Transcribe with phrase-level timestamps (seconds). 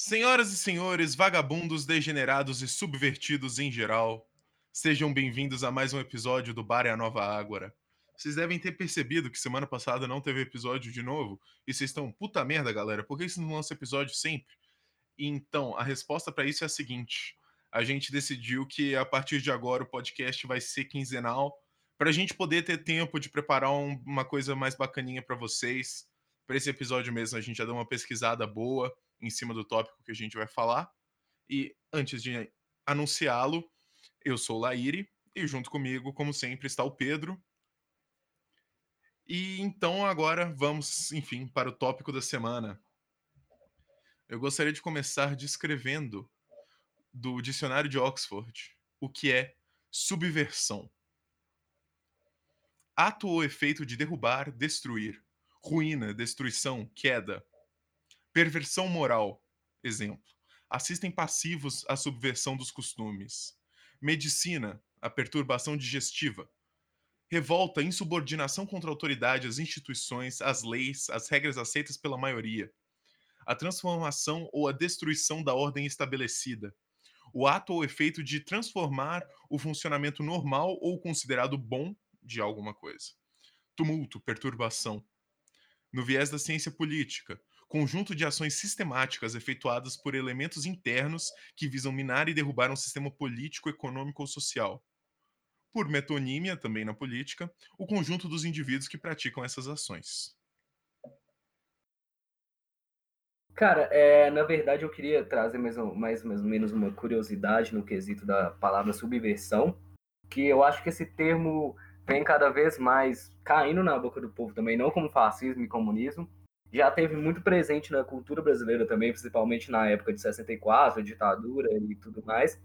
[0.00, 4.30] Senhoras e senhores, vagabundos, degenerados e subvertidos em geral,
[4.72, 7.74] sejam bem-vindos a mais um episódio do Bar é a Nova Ágora.
[8.16, 12.12] Vocês devem ter percebido que semana passada não teve episódio de novo, e vocês estão
[12.12, 14.54] puta merda, galera, por que isso não lança episódio sempre?
[15.18, 17.36] Então, a resposta para isso é a seguinte:
[17.72, 21.52] a gente decidiu que a partir de agora o podcast vai ser quinzenal,
[21.98, 26.06] para a gente poder ter tempo de preparar um- uma coisa mais bacaninha para vocês.
[26.46, 30.02] Para esse episódio mesmo, a gente já deu uma pesquisada boa em cima do tópico
[30.02, 30.90] que a gente vai falar.
[31.48, 32.50] E antes de
[32.86, 33.70] anunciá-lo,
[34.24, 37.40] eu sou o Laíri e junto comigo, como sempre, está o Pedro.
[39.26, 42.82] E então agora vamos, enfim, para o tópico da semana.
[44.28, 46.30] Eu gostaria de começar descrevendo
[47.12, 49.56] do dicionário de Oxford o que é
[49.90, 50.90] subversão.
[52.96, 55.22] Ato ou efeito de derrubar, destruir,
[55.62, 57.44] ruína, destruição, queda,
[58.38, 59.44] perversão moral,
[59.82, 60.22] exemplo.
[60.70, 63.58] Assistem passivos à subversão dos costumes.
[64.00, 66.48] Medicina, a perturbação digestiva.
[67.28, 72.72] Revolta, insubordinação contra a autoridade, as instituições, as leis, as regras aceitas pela maioria.
[73.44, 76.72] A transformação ou a destruição da ordem estabelecida.
[77.34, 81.92] O ato ou efeito de transformar o funcionamento normal ou considerado bom
[82.22, 83.14] de alguma coisa.
[83.74, 85.04] Tumulto, perturbação.
[85.92, 91.92] No viés da ciência política, conjunto de ações sistemáticas efetuadas por elementos internos que visam
[91.92, 94.82] minar e derrubar um sistema político, econômico ou social.
[95.72, 100.36] Por metonímia, também na política, o conjunto dos indivíduos que praticam essas ações.
[103.54, 107.74] Cara, é, na verdade eu queria trazer mais, um- mais, mais ou menos uma curiosidade
[107.74, 109.76] no quesito da palavra subversão,
[110.30, 114.54] que eu acho que esse termo vem cada vez mais caindo na boca do povo
[114.54, 116.30] também, não como fascismo e comunismo,
[116.72, 121.94] já teve muito presente na cultura brasileira também, principalmente na época de 64, ditadura e
[121.94, 122.60] tudo mais.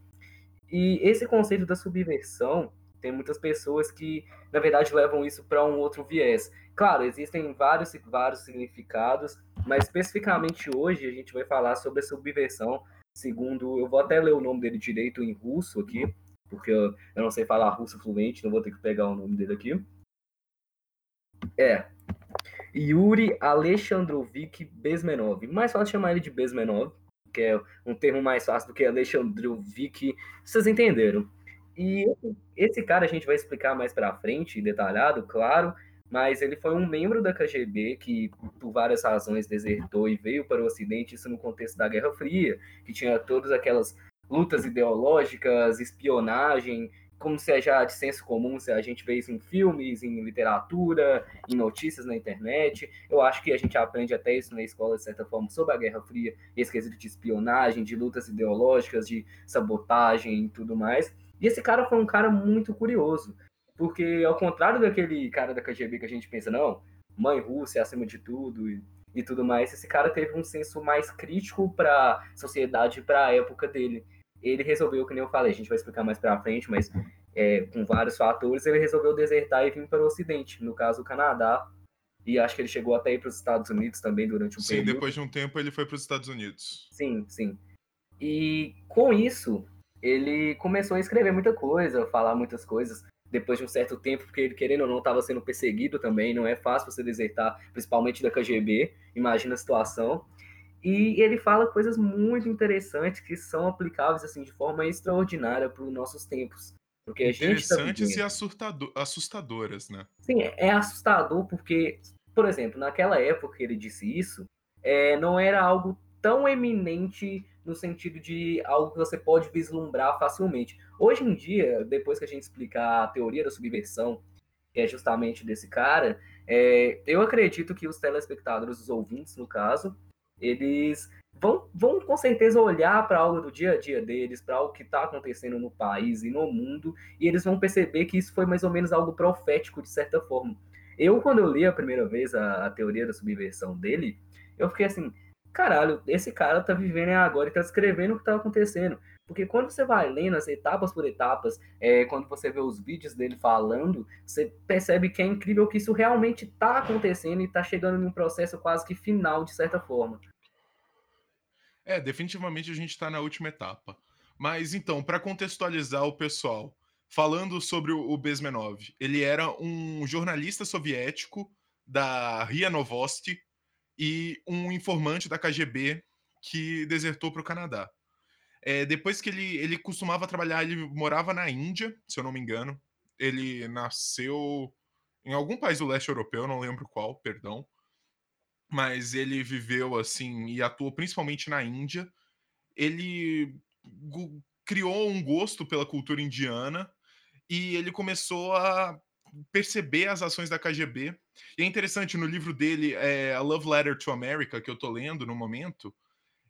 [0.71, 2.71] E esse conceito da subversão,
[3.03, 6.49] tem muitas pessoas que, na verdade, levam isso para um outro viés.
[6.73, 9.37] Claro, existem vários, vários significados,
[9.67, 12.81] mas especificamente hoje a gente vai falar sobre a subversão,
[13.13, 16.11] segundo, eu vou até ler o nome dele direito em russo aqui,
[16.49, 19.35] porque eu, eu não sei falar russo fluente, não vou ter que pegar o nome
[19.35, 19.83] dele aqui.
[21.57, 21.85] É,
[22.75, 25.45] Yuri Alexandrovich Bezmenov.
[25.47, 26.91] Mais fácil chamar ele de Bezmenov,
[27.33, 31.27] que é um termo mais fácil do que Alexandrovich, vocês entenderam.
[31.77, 32.05] E
[32.55, 35.73] esse cara a gente vai explicar mais pra frente, detalhado, claro,
[36.09, 38.29] mas ele foi um membro da KGB que,
[38.59, 42.59] por várias razões, desertou e veio para o Ocidente, isso no contexto da Guerra Fria,
[42.85, 43.97] que tinha todas aquelas
[44.29, 49.31] lutas ideológicas, espionagem, como se é já de senso comum, se a gente vê isso
[49.31, 52.89] em filmes, em literatura, em notícias na internet.
[53.09, 55.77] Eu acho que a gente aprende até isso na escola, de certa forma, sobre a
[55.77, 61.15] Guerra Fria, esse quesito de espionagem, de lutas ideológicas, de sabotagem e tudo mais.
[61.39, 63.35] E esse cara foi um cara muito curioso,
[63.77, 66.81] porque ao contrário daquele cara da KGB que a gente pensa, não,
[67.17, 68.81] mãe Rússia acima de tudo e,
[69.15, 73.33] e tudo mais, esse cara teve um senso mais crítico para a sociedade, para a
[73.33, 74.05] época dele.
[74.43, 76.91] Ele resolveu, que nem eu falei, a gente vai explicar mais para frente, mas
[77.35, 81.05] é, com vários fatores, ele resolveu desertar e vir para o Ocidente, no caso o
[81.05, 81.65] Canadá,
[82.25, 84.77] e acho que ele chegou até ir para os Estados Unidos também durante um Sim,
[84.77, 84.93] período.
[84.93, 86.87] depois de um tempo ele foi para os Estados Unidos.
[86.91, 87.57] Sim, sim.
[88.19, 89.65] E com isso,
[90.01, 93.03] ele começou a escrever muita coisa, falar muitas coisas.
[93.29, 96.33] Depois de um certo tempo, porque ele, querendo ou não, estava sendo perseguido também.
[96.33, 98.93] Não é fácil você desertar, principalmente da KGB.
[99.15, 100.23] Imagina a situação.
[100.83, 105.91] E ele fala coisas muito interessantes que são aplicáveis assim de forma extraordinária para os
[105.93, 106.73] nossos tempos.
[107.05, 107.45] Porque a gente tá
[107.75, 110.05] Interessantes vivendo- e assustado- assustadoras, né?
[110.19, 111.99] Sim, é assustador porque,
[112.35, 114.45] por exemplo, naquela época que ele disse isso,
[114.81, 120.77] é, não era algo tão eminente no sentido de algo que você pode vislumbrar facilmente.
[120.99, 124.21] Hoje em dia, depois que a gente explicar a teoria da subversão,
[124.73, 129.95] que é justamente desse cara, é, eu acredito que os telespectadores, os ouvintes, no caso,
[130.39, 134.73] eles vão, vão com certeza olhar para algo do dia a dia deles, para algo
[134.73, 138.45] que está acontecendo no país e no mundo, e eles vão perceber que isso foi
[138.45, 140.55] mais ou menos algo profético, de certa forma.
[140.97, 144.19] Eu, quando eu li a primeira vez a, a teoria da subversão dele,
[144.57, 145.11] eu fiquei assim,
[145.51, 148.97] caralho, esse cara tá vivendo agora e tá escrevendo o que tá acontecendo.
[149.25, 153.13] Porque quando você vai lendo as etapas por etapas, é, quando você vê os vídeos
[153.15, 157.97] dele falando, você percebe que é incrível que isso realmente tá acontecendo e tá chegando
[157.97, 160.19] num processo quase que final, de certa forma.
[161.85, 163.97] É, definitivamente a gente está na última etapa.
[164.37, 166.75] Mas então, para contextualizar o pessoal,
[167.07, 171.49] falando sobre o Bezmenov, ele era um jornalista soviético
[171.85, 173.39] da RIA Novosti
[173.97, 176.03] e um informante da KGB
[176.41, 177.89] que desertou para o Canadá.
[178.65, 182.39] É, depois que ele, ele costumava trabalhar, ele morava na Índia, se eu não me
[182.39, 182.81] engano.
[183.19, 184.73] Ele nasceu
[185.25, 187.65] em algum país do leste europeu, não lembro qual, perdão.
[188.69, 192.11] Mas ele viveu assim e atuou principalmente na Índia.
[192.75, 193.55] Ele
[194.65, 196.89] criou um gosto pela cultura indiana
[197.49, 198.99] e ele começou a
[199.51, 201.15] perceber as ações da KGB.
[201.57, 204.89] E é interessante, no livro dele, é, A Love Letter to America, que eu tô
[204.89, 205.93] lendo no momento,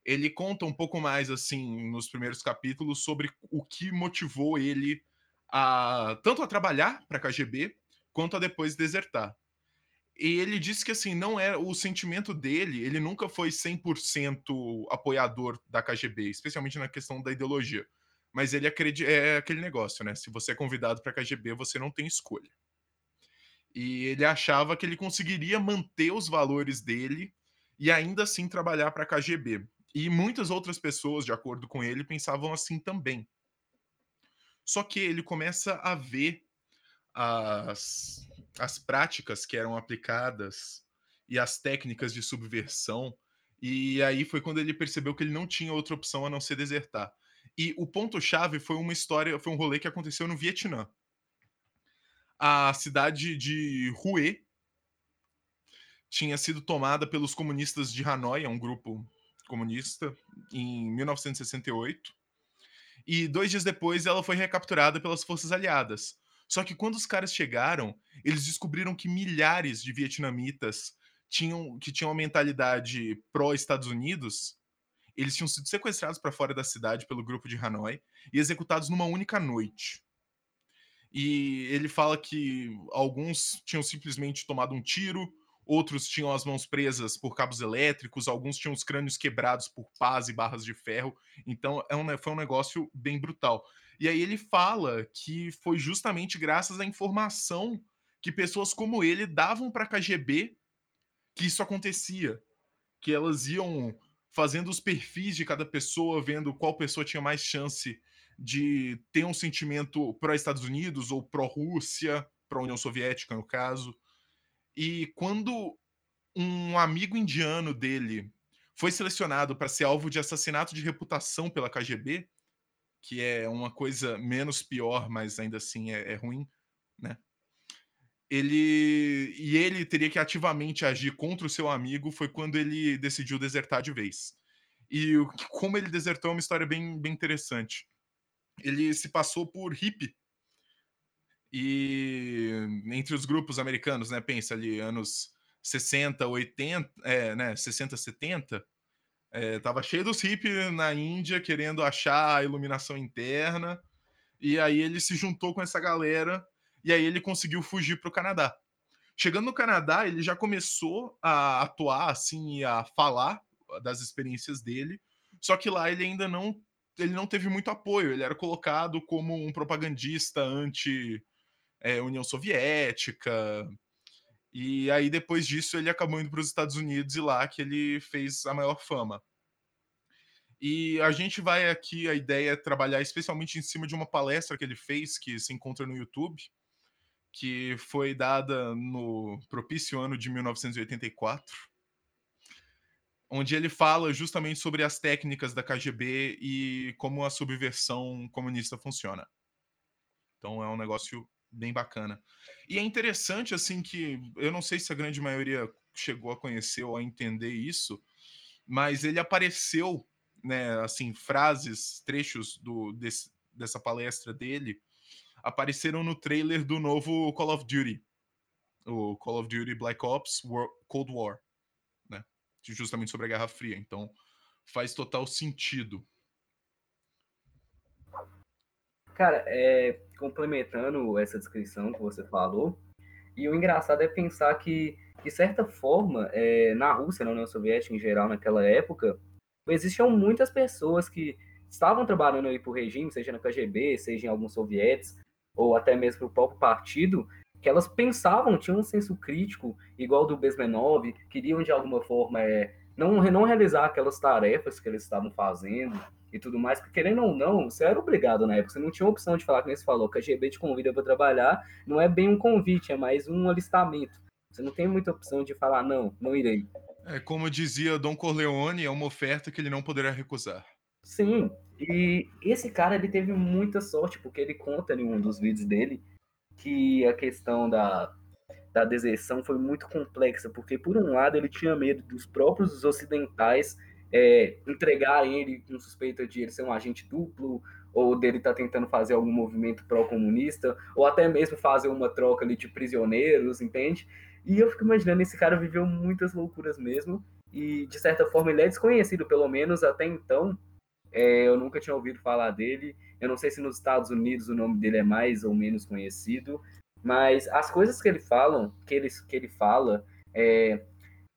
[0.05, 5.01] ele conta um pouco mais, assim, nos primeiros capítulos, sobre o que motivou ele
[5.51, 7.75] a tanto a trabalhar para a KGB,
[8.11, 9.35] quanto a depois desertar.
[10.17, 15.59] E ele disse que, assim, não é o sentimento dele, ele nunca foi 100% apoiador
[15.67, 17.85] da KGB, especialmente na questão da ideologia.
[18.31, 20.15] Mas ele acredita, é aquele negócio, né?
[20.15, 22.49] Se você é convidado para a KGB, você não tem escolha.
[23.75, 27.33] E ele achava que ele conseguiria manter os valores dele
[27.79, 29.65] e ainda assim trabalhar para a KGB.
[29.93, 33.27] E muitas outras pessoas, de acordo com ele, pensavam assim também.
[34.65, 36.43] Só que ele começa a ver
[37.13, 40.83] as, as práticas que eram aplicadas
[41.29, 43.15] e as técnicas de subversão.
[43.61, 46.55] E aí foi quando ele percebeu que ele não tinha outra opção a não ser
[46.55, 47.13] desertar.
[47.57, 50.87] E o ponto-chave foi uma história, foi um rolê que aconteceu no Vietnã
[52.45, 54.45] a cidade de Hue
[56.09, 59.09] tinha sido tomada pelos comunistas de Hanoi, é um grupo
[59.53, 60.15] comunista,
[60.51, 62.11] em 1968.
[63.05, 66.15] E dois dias depois ela foi recapturada pelas forças aliadas.
[66.47, 67.95] Só que quando os caras chegaram,
[68.25, 70.93] eles descobriram que milhares de vietnamitas
[71.29, 74.57] tinham, que tinham uma mentalidade pró-Estados Unidos,
[75.15, 78.01] eles tinham sido sequestrados para fora da cidade pelo grupo de Hanoi
[78.33, 80.03] e executados numa única noite.
[81.11, 85.31] E ele fala que alguns tinham simplesmente tomado um tiro,
[85.65, 90.27] outros tinham as mãos presas por cabos elétricos, alguns tinham os crânios quebrados por pás
[90.29, 91.15] e barras de ferro.
[91.45, 93.65] Então é um, foi um negócio bem brutal.
[93.99, 97.81] E aí ele fala que foi justamente graças à informação
[98.21, 100.57] que pessoas como ele davam para a KGB
[101.35, 102.41] que isso acontecia.
[103.01, 103.97] Que elas iam
[104.31, 107.99] fazendo os perfis de cada pessoa, vendo qual pessoa tinha mais chance
[108.37, 113.95] de ter um sentimento pró-Estados Unidos ou pró-Rússia, pró-União Soviética, no caso.
[114.75, 115.77] E quando
[116.35, 118.31] um amigo indiano dele
[118.75, 122.27] foi selecionado para ser alvo de assassinato de reputação pela KGB,
[123.01, 126.47] que é uma coisa menos pior, mas ainda assim é, é ruim,
[126.97, 127.17] né?
[128.29, 133.37] Ele e ele teria que ativamente agir contra o seu amigo foi quando ele decidiu
[133.37, 134.33] desertar de vez.
[134.89, 135.13] E
[135.49, 137.87] como ele desertou é uma história bem, bem interessante
[138.61, 140.15] ele se passou por hippie.
[141.55, 142.49] E
[142.85, 148.65] entre os grupos americanos, né, pensa ali, anos 60, 80, é, né, 60, 70,
[149.31, 153.79] é, tava cheio dos hippies na Índia querendo achar a iluminação interna.
[154.41, 156.43] E aí ele se juntou com essa galera
[156.83, 158.57] e aí ele conseguiu fugir para o Canadá.
[159.15, 163.39] Chegando no Canadá, ele já começou a atuar assim e a falar
[163.83, 164.99] das experiências dele.
[165.39, 166.59] Só que lá ele ainda não
[166.97, 171.23] ele não teve muito apoio, ele era colocado como um propagandista anti
[171.83, 173.31] é, União Soviética.
[174.51, 177.99] E aí, depois disso, ele acabou indo para os Estados Unidos e lá que ele
[177.99, 179.21] fez a maior fama.
[180.61, 184.57] E a gente vai aqui, a ideia é trabalhar especialmente em cima de uma palestra
[184.57, 186.41] que ele fez, que se encontra no YouTube,
[187.33, 191.73] que foi dada no propício ano de 1984
[193.35, 199.27] onde ele fala justamente sobre as técnicas da KGB e como a subversão comunista funciona.
[200.37, 202.21] Então é um negócio bem bacana.
[202.67, 206.83] E é interessante assim que eu não sei se a grande maioria chegou a conhecer
[206.83, 208.01] ou a entender isso,
[208.65, 210.07] mas ele apareceu,
[210.43, 214.81] né, assim, frases, trechos do desse, dessa palestra dele
[215.43, 218.01] apareceram no trailer do novo Call of Duty,
[218.85, 221.39] o Call of Duty Black Ops War, Cold War
[222.71, 223.75] justamente sobre a Guerra Fria.
[223.77, 224.09] Então
[224.65, 226.05] faz total sentido.
[229.13, 232.77] Cara, é, complementando essa descrição que você falou,
[233.37, 237.95] e o engraçado é pensar que, de certa forma, é, na Rússia, na União Soviética
[237.95, 239.19] em geral, naquela época,
[239.67, 241.37] existiam muitas pessoas que
[241.69, 245.17] estavam trabalhando aí para o regime, seja na KGB, seja em alguns sovietes,
[245.55, 247.27] ou até mesmo para o próprio partido,
[247.61, 252.75] que elas pensavam, tinham um senso crítico, igual do Besmenov, queriam de alguma forma é,
[252.97, 255.99] não, não realizar aquelas tarefas que eles estavam fazendo
[256.33, 259.07] e tudo mais, porque querendo ou não, você era obrigado na época, você não tinha
[259.07, 262.09] opção de falar, como você falou, que a GB te convida para trabalhar, não é
[262.09, 264.11] bem um convite, é mais um alistamento.
[264.51, 266.67] Você não tem muita opção de falar, não, não irei.
[267.05, 270.65] É, como dizia Don Corleone, é uma oferta que ele não poderá recusar.
[271.03, 275.65] Sim, e esse cara ele teve muita sorte, porque ele conta em um dos vídeos
[275.65, 276.01] dele
[276.57, 278.13] que a questão da,
[278.71, 283.77] da deserção foi muito complexa, porque por um lado ele tinha medo dos próprios ocidentais
[284.13, 288.55] é, entregarem ele com suspeita de ele ser um agente duplo, ou dele estar tá
[288.55, 294.07] tentando fazer algum movimento pró-comunista, ou até mesmo fazer uma troca ali de prisioneiros, entende?
[294.45, 298.61] E eu fico imaginando, esse cara viveu muitas loucuras mesmo, e de certa forma ele
[298.61, 300.57] é desconhecido, pelo menos até então,
[301.11, 302.95] é, eu nunca tinha ouvido falar dele.
[303.21, 306.59] Eu não sei se nos Estados Unidos o nome dele é mais ou menos conhecido,
[307.03, 310.03] mas as coisas que ele falam, que ele, que ele fala,
[310.33, 310.81] é,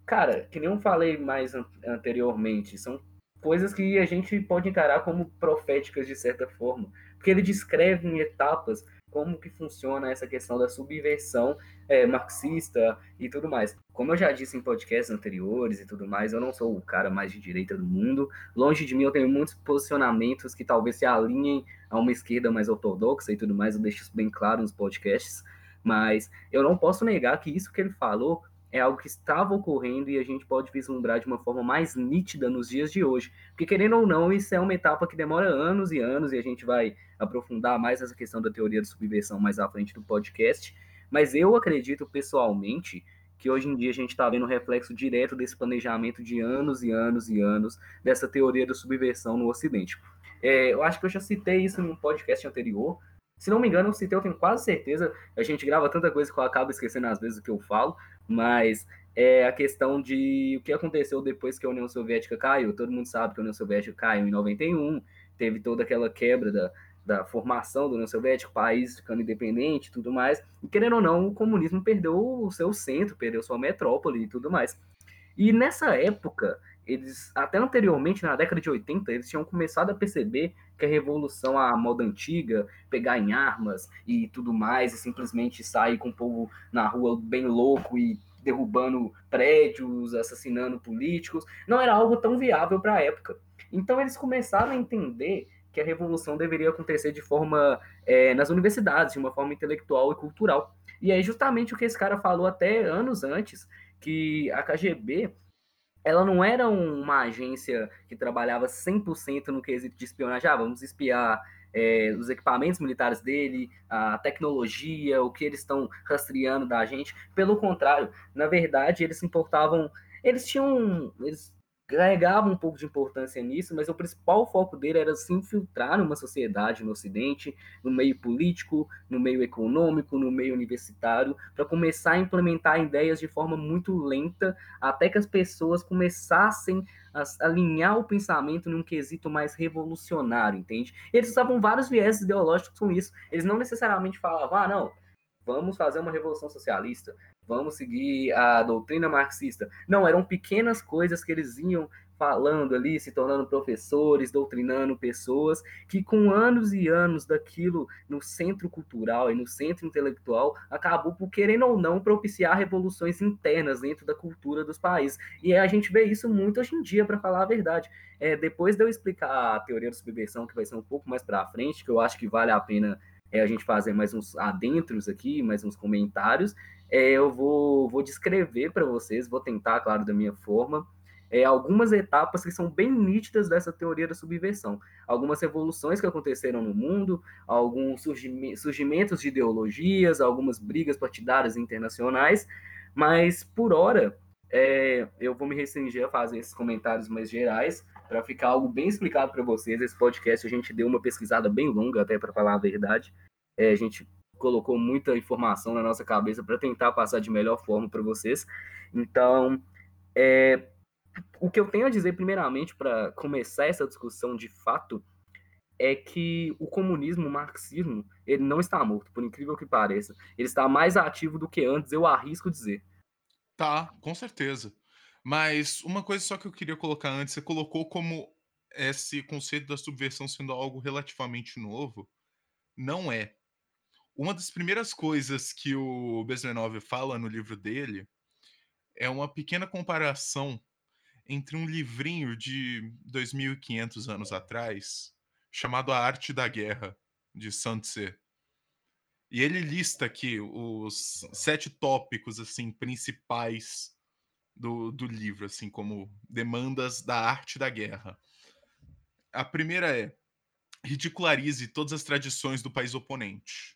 [0.07, 3.01] cara, que nem eu falei mais an anteriormente, são
[3.41, 8.21] coisas que a gente pode encarar como proféticas de certa forma, porque ele descreve em
[8.21, 11.57] etapas como que funciona essa questão da subversão
[11.89, 13.75] é, marxista e tudo mais.
[13.93, 17.09] Como eu já disse em podcasts anteriores e tudo mais, eu não sou o cara
[17.09, 18.29] mais de direita do mundo.
[18.55, 22.69] Longe de mim, eu tenho muitos posicionamentos que talvez se alinhem a uma esquerda mais
[22.69, 23.75] ortodoxa e tudo mais.
[23.75, 25.43] Eu deixo isso bem claro nos podcasts.
[25.83, 28.43] Mas eu não posso negar que isso que ele falou
[28.73, 32.51] é algo que estava ocorrendo e a gente pode vislumbrar de uma forma mais nítida
[32.51, 33.33] nos dias de hoje.
[33.51, 36.43] Porque, querendo ou não, isso é uma etapa que demora anos e anos, e a
[36.43, 40.75] gente vai aprofundar mais essa questão da teoria de subversão mais à frente do podcast.
[41.11, 43.05] Mas eu acredito pessoalmente
[43.39, 46.83] que hoje em dia a gente está vendo o reflexo direto desse planejamento de anos
[46.83, 49.99] e anos e anos dessa teoria da subversão no Ocidente.
[50.43, 52.99] É, eu acho que eu já citei isso em um podcast anterior.
[53.39, 55.13] Se não me engano, eu citei, eu tenho quase certeza.
[55.37, 57.97] A gente grava tanta coisa que eu acabo esquecendo às vezes o que eu falo,
[58.29, 62.75] mas é a questão de o que aconteceu depois que a União Soviética caiu.
[62.75, 65.01] Todo mundo sabe que a União Soviética caiu em 91,
[65.39, 66.73] teve toda aquela quebra da,
[67.05, 70.43] da formação da União Soviética, o país ficando independente e tudo mais.
[70.63, 74.51] E querendo ou não, o comunismo perdeu o seu centro, perdeu sua metrópole e tudo
[74.51, 74.79] mais.
[75.37, 80.55] E nessa época, eles, até anteriormente, na década de 80, eles tinham começado a perceber
[80.79, 85.99] que a revolução à moda antiga, pegar em armas e tudo mais, e simplesmente sair
[85.99, 92.17] com o povo na rua bem louco e derrubando prédios, assassinando políticos, não era algo
[92.19, 93.37] tão viável para a época.
[93.73, 99.15] Então eles começaram a entender que a revolução deveria acontecer de forma é, nas universidades,
[99.15, 100.75] de uma forma intelectual e cultural.
[101.03, 103.69] E é justamente o que esse cara falou até anos antes,
[104.01, 105.35] que a KGB
[106.07, 110.49] ela não era uma agência que trabalhava 100% no quesito de espionagem.
[110.49, 111.43] Ah, vamos espiar
[111.75, 117.13] é, os equipamentos militares dele, a tecnologia, o que eles estão rastreando da gente.
[117.35, 119.91] Pelo contrário, na verdade, eles se importavam.
[120.23, 121.13] Eles tinham.
[121.19, 121.53] Eles
[121.87, 126.17] carregava um pouco de importância nisso, mas o principal foco dele era se infiltrar numa
[126.17, 132.19] sociedade no Ocidente, no meio político, no meio econômico, no meio universitário, para começar a
[132.19, 138.69] implementar ideias de forma muito lenta, até que as pessoas começassem a alinhar o pensamento
[138.69, 140.93] num quesito mais revolucionário, entende?
[141.13, 143.13] Eles usavam vários viés ideológicos com isso.
[143.31, 144.93] Eles não necessariamente falavam, ah, não,
[145.47, 147.15] vamos fazer uma revolução socialista,
[147.47, 149.69] vamos seguir a doutrina marxista.
[149.89, 151.89] Não, eram pequenas coisas que eles iam
[152.19, 158.69] falando ali, se tornando professores, doutrinando pessoas, que com anos e anos daquilo no centro
[158.69, 164.15] cultural e no centro intelectual, acabou por, querendo ou não, propiciar revoluções internas dentro da
[164.15, 165.19] cultura dos países.
[165.43, 167.91] E a gente vê isso muito hoje em dia, para falar a verdade.
[168.19, 171.23] É, depois de eu explicar a teoria da subversão, que vai ser um pouco mais
[171.23, 172.99] para frente, que eu acho que vale a pena
[173.31, 176.55] é, a gente fazer mais uns adentros aqui, mais uns comentários,
[176.91, 180.87] é, eu vou, vou descrever para vocês, vou tentar, claro, da minha forma,
[181.31, 184.81] é, algumas etapas que são bem nítidas dessa teoria da subversão.
[185.07, 192.47] Algumas revoluções que aconteceram no mundo, alguns surgimentos de ideologias, algumas brigas partidárias internacionais,
[192.95, 194.17] mas por hora
[194.51, 198.89] é, eu vou me restringir a fazer esses comentários mais gerais para ficar algo bem
[198.89, 199.81] explicado para vocês.
[199.81, 203.13] Esse podcast a gente deu uma pesquisada bem longa, até para falar a verdade.
[203.59, 207.89] É, a gente colocou muita informação na nossa cabeça para tentar passar de melhor forma
[207.89, 208.47] para vocês.
[208.93, 209.63] Então,
[210.15, 210.69] é,
[211.41, 215.03] o que eu tenho a dizer, primeiramente, para começar essa discussão de fato,
[215.79, 220.15] é que o comunismo, o marxismo, ele não está morto, por incrível que pareça.
[220.37, 222.83] Ele está mais ativo do que antes, eu arrisco dizer.
[223.57, 224.73] Tá, com certeza.
[225.23, 228.33] Mas uma coisa só que eu queria colocar antes, você colocou como
[228.75, 232.09] esse conceito da subversão sendo algo relativamente novo.
[232.77, 233.36] Não é.
[234.17, 238.09] Uma das primeiras coisas que o Bezmenov fala no livro dele
[238.97, 240.59] é uma pequena comparação
[241.29, 245.13] entre um livrinho de 2.500 anos atrás,
[245.51, 246.97] chamado A Arte da Guerra,
[247.35, 248.19] de Sun Tse.
[249.31, 253.95] E ele lista aqui os sete tópicos assim principais
[254.57, 258.19] do, do livro, assim, como demandas da arte da guerra.
[259.31, 260.17] A primeira é
[260.83, 263.76] ridicularize todas as tradições do país oponente.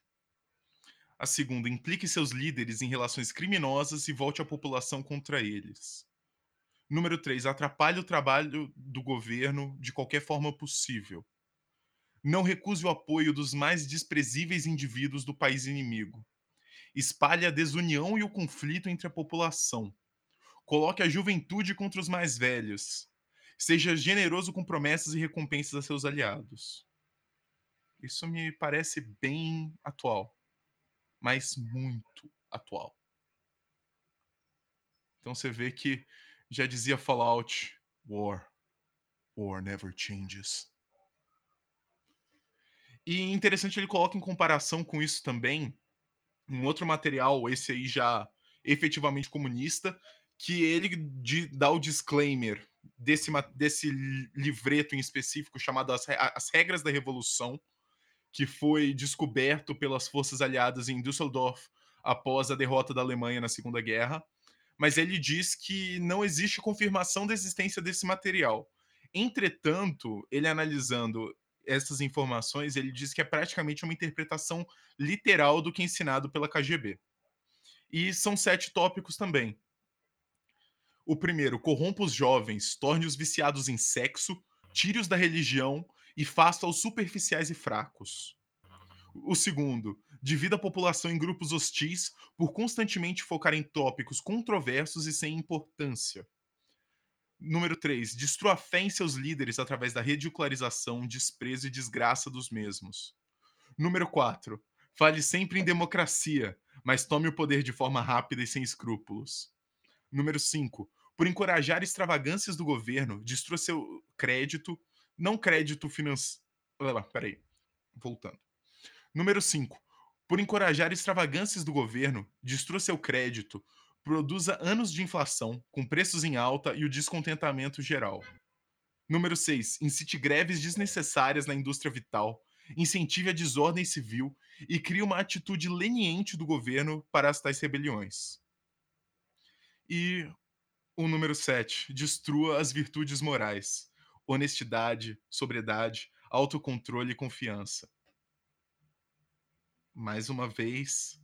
[1.20, 6.08] A segunda, implique seus líderes em relações criminosas e volte a população contra eles.
[6.88, 11.22] Número 3, atrapalhe o trabalho do governo de qualquer forma possível.
[12.24, 16.26] Não recuse o apoio dos mais desprezíveis indivíduos do país inimigo.
[16.94, 19.94] Espalhe a desunião e o conflito entre a população.
[20.64, 23.10] Coloque a juventude contra os mais velhos.
[23.58, 26.86] Seja generoso com promessas e recompensas a seus aliados.
[28.02, 30.34] Isso me parece bem atual,
[31.20, 32.96] mas muito atual.
[35.20, 36.06] Então você vê que
[36.50, 38.50] já dizia Fallout: War.
[39.36, 40.70] War never changes.
[43.06, 45.76] E interessante ele coloca em comparação com isso também
[46.48, 48.28] um outro material, esse aí já
[48.64, 49.98] efetivamente comunista,
[50.36, 50.88] que ele
[51.52, 53.90] dá o disclaimer desse, desse
[54.34, 57.60] livreto em específico chamado As Regras da Revolução,
[58.32, 61.68] que foi descoberto pelas forças aliadas em Düsseldorf
[62.02, 64.22] após a derrota da Alemanha na Segunda Guerra.
[64.78, 68.68] Mas ele diz que não existe confirmação da existência desse material.
[69.12, 74.66] Entretanto, ele analisando essas informações, ele diz que é praticamente uma interpretação
[74.98, 76.98] literal do que é ensinado pela KGB.
[77.92, 79.58] E são sete tópicos também.
[81.04, 84.40] O primeiro, corrompa os jovens, torne-os viciados em sexo,
[84.72, 85.84] tire-os da religião
[86.20, 88.36] e faça-os superficiais e fracos.
[89.14, 95.14] O segundo, divida a população em grupos hostis por constantemente focar em tópicos controversos e
[95.14, 96.28] sem importância.
[97.40, 98.14] Número 3.
[98.14, 103.16] Destrua a fé em seus líderes através da ridicularização, desprezo e desgraça dos mesmos.
[103.78, 104.62] Número 4.
[104.94, 109.50] Fale sempre em democracia, mas tome o poder de forma rápida e sem escrúpulos.
[110.12, 110.86] Número 5.
[111.16, 114.78] Por encorajar extravagâncias do governo, destrua seu crédito,
[115.20, 116.42] não crédito financeiro.
[117.12, 117.38] Peraí.
[117.94, 118.38] Voltando.
[119.14, 119.78] Número 5.
[120.26, 123.62] Por encorajar extravagâncias do governo, destrua seu crédito,
[124.02, 128.24] produza anos de inflação, com preços em alta e o descontentamento geral.
[129.08, 129.82] Número 6.
[129.82, 132.42] Incite greves desnecessárias na indústria vital,
[132.76, 134.34] incentive a desordem civil
[134.68, 138.38] e crie uma atitude leniente do governo para as tais rebeliões.
[139.88, 140.30] E
[140.96, 141.92] o número 7.
[141.92, 143.89] Destrua as virtudes morais,
[144.32, 147.88] honestidade, sobriedade, autocontrole e confiança.
[149.92, 151.20] Mais uma vez,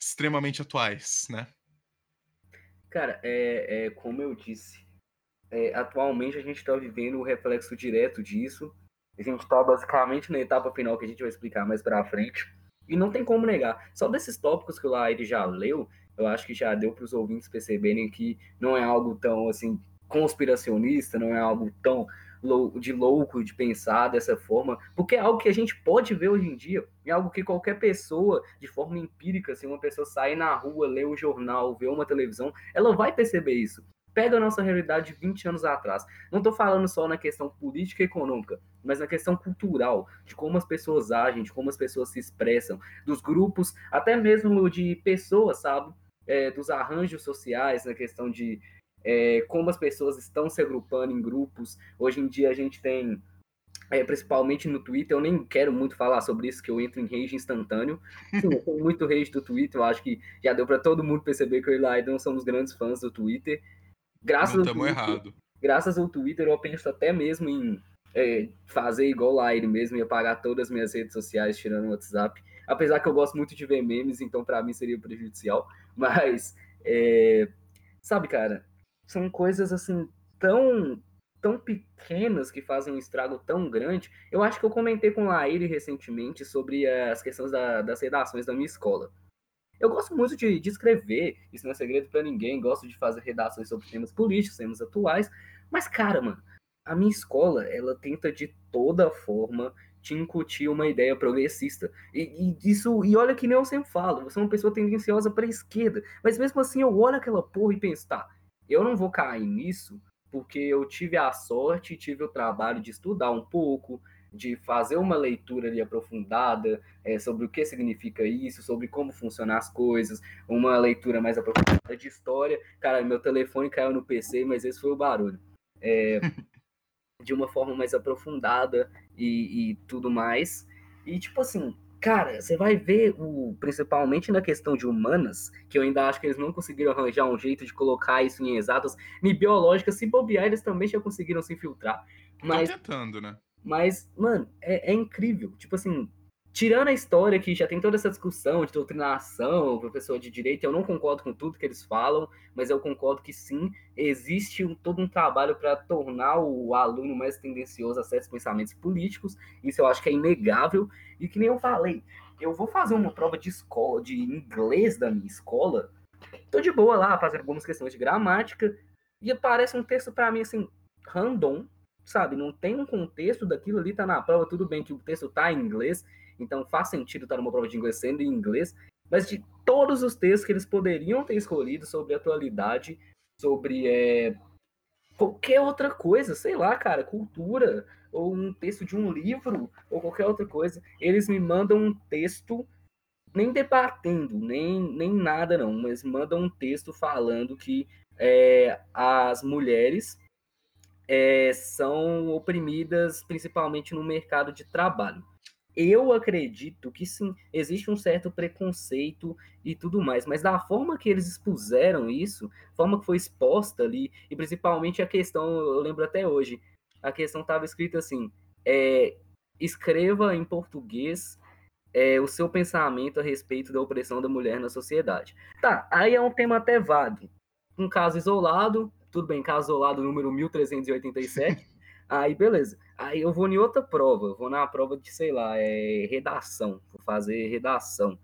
[0.00, 1.46] extremamente atuais, né?
[2.90, 4.84] Cara, é, é como eu disse,
[5.50, 8.74] é, atualmente a gente está vivendo o reflexo direto disso.
[9.18, 12.50] A gente está basicamente na etapa final que a gente vai explicar mais para frente.
[12.88, 13.90] E não tem como negar.
[13.94, 17.12] Só desses tópicos que o Laire já leu, eu acho que já deu para os
[17.12, 22.06] ouvintes perceberem que não é algo tão assim conspiracionista, não é algo tão
[22.78, 26.48] de louco de pensar dessa forma, porque é algo que a gente pode ver hoje
[26.48, 30.54] em dia, é algo que qualquer pessoa, de forma empírica, se uma pessoa sair na
[30.54, 33.84] rua, ler um jornal, ver uma televisão, ela vai perceber isso.
[34.12, 36.04] Pega a nossa realidade de 20 anos atrás.
[36.32, 40.56] Não estou falando só na questão política e econômica, mas na questão cultural, de como
[40.56, 45.60] as pessoas agem, de como as pessoas se expressam, dos grupos, até mesmo de pessoas,
[45.60, 45.94] sabe?
[46.26, 48.60] É, dos arranjos sociais, na questão de
[49.04, 51.78] é, como as pessoas estão se agrupando em grupos.
[51.98, 53.22] Hoje em dia a gente tem,
[53.90, 57.06] é, principalmente no Twitter, eu nem quero muito falar sobre isso, que eu entro em
[57.06, 58.00] rage instantâneo.
[58.40, 61.62] Sim, eu muito rage do Twitter, eu acho que já deu para todo mundo perceber
[61.62, 63.62] que eu e Laidon somos grandes fãs do Twitter.
[64.22, 65.34] Graças não estamos errado.
[65.60, 67.82] Graças ao Twitter, eu penso até mesmo em
[68.14, 71.90] é, fazer igual lá ele mesmo e apagar todas as minhas redes sociais, tirando o
[71.90, 72.42] WhatsApp.
[72.66, 75.66] Apesar que eu gosto muito de ver memes, então para mim seria prejudicial.
[75.96, 77.48] Mas, é,
[78.00, 78.64] sabe, cara,
[79.10, 81.02] são coisas assim tão
[81.40, 84.10] tão pequenas que fazem um estrago tão grande.
[84.30, 88.44] Eu acho que eu comentei com a Laíri recentemente sobre as questões da, das redações
[88.44, 89.10] da minha escola.
[89.80, 93.22] Eu gosto muito de, de escrever, isso não é segredo para ninguém, gosto de fazer
[93.22, 95.30] redações sobre temas políticos, temas atuais,
[95.70, 96.42] mas cara, mano,
[96.84, 101.90] a minha escola, ela tenta de toda forma te incutir uma ideia progressista.
[102.12, 105.30] E, e, isso, e olha que nem eu sempre falo, você é uma pessoa tendenciosa
[105.30, 108.28] para a esquerda, mas mesmo assim eu olho aquela porra e penso, tá,
[108.70, 113.30] eu não vou cair nisso porque eu tive a sorte, tive o trabalho de estudar
[113.32, 114.00] um pouco,
[114.32, 119.56] de fazer uma leitura ali aprofundada é, sobre o que significa isso, sobre como funcionam
[119.56, 122.60] as coisas, uma leitura mais aprofundada de história.
[122.78, 125.40] Cara, meu telefone caiu no PC, mas esse foi o barulho.
[125.80, 126.20] É,
[127.22, 130.66] de uma forma mais aprofundada e, e tudo mais.
[131.04, 135.82] E, tipo assim, cara, você vai ver, o, principalmente na questão de humanas, que eu
[135.82, 138.96] ainda acho que eles não conseguiram arranjar um jeito de colocar isso em exatas.
[139.22, 142.04] Em biológica, se bobear, eles também já conseguiram se infiltrar.
[142.42, 143.36] Mas, Tô tentando, né?
[143.62, 145.52] Mas, mano, é, é incrível.
[145.58, 146.10] Tipo assim,
[146.52, 150.72] tirando a história que já tem toda essa discussão de doutrinação, professor de direito, eu
[150.72, 155.00] não concordo com tudo que eles falam, mas eu concordo que sim, existe um, todo
[155.00, 160.02] um trabalho para tornar o aluno mais tendencioso a certos pensamentos políticos, isso eu acho
[160.02, 162.02] que é inegável, e que nem eu falei,
[162.40, 165.92] eu vou fazer uma prova de escola, de inglês da minha escola,
[166.50, 168.76] tô de boa lá, fazendo algumas questões de gramática,
[169.22, 170.68] e aparece um texto para mim assim,
[171.06, 171.66] random,
[172.04, 172.34] sabe?
[172.36, 175.52] Não tem um contexto daquilo ali, tá na prova, tudo bem que o texto tá
[175.52, 176.04] em inglês,
[176.42, 178.74] então faz sentido estar numa prova de inglês sendo em inglês,
[179.10, 182.98] mas de todos os textos que eles poderiam ter escolhido sobre atualidade,
[183.40, 184.36] sobre é,
[185.16, 190.26] qualquer outra coisa, sei lá, cara, cultura, ou um texto de um livro, ou qualquer
[190.26, 192.66] outra coisa, eles me mandam um texto
[193.34, 197.86] nem debatendo, nem, nem nada não, mas mandam um texto falando que
[198.18, 200.18] é, as mulheres
[201.06, 205.24] é, são oprimidas principalmente no mercado de trabalho.
[205.82, 211.08] Eu acredito que sim, existe um certo preconceito e tudo mais, mas da forma que
[211.08, 216.28] eles expuseram isso, forma que foi exposta ali, e principalmente a questão, eu lembro até
[216.28, 216.60] hoje,
[217.02, 218.30] a questão estava escrita assim:
[218.62, 219.16] é,
[219.58, 221.40] escreva em português
[221.94, 225.34] é, o seu pensamento a respeito da opressão da mulher na sociedade.
[225.62, 227.26] Tá, aí é um tema até vago.
[227.78, 231.69] Um caso isolado, tudo bem, caso isolado número 1387.
[232.10, 232.78] Aí, beleza.
[232.98, 237.00] Aí eu vou em outra prova, vou na prova de, sei lá, é redação, vou
[237.04, 238.18] fazer redação.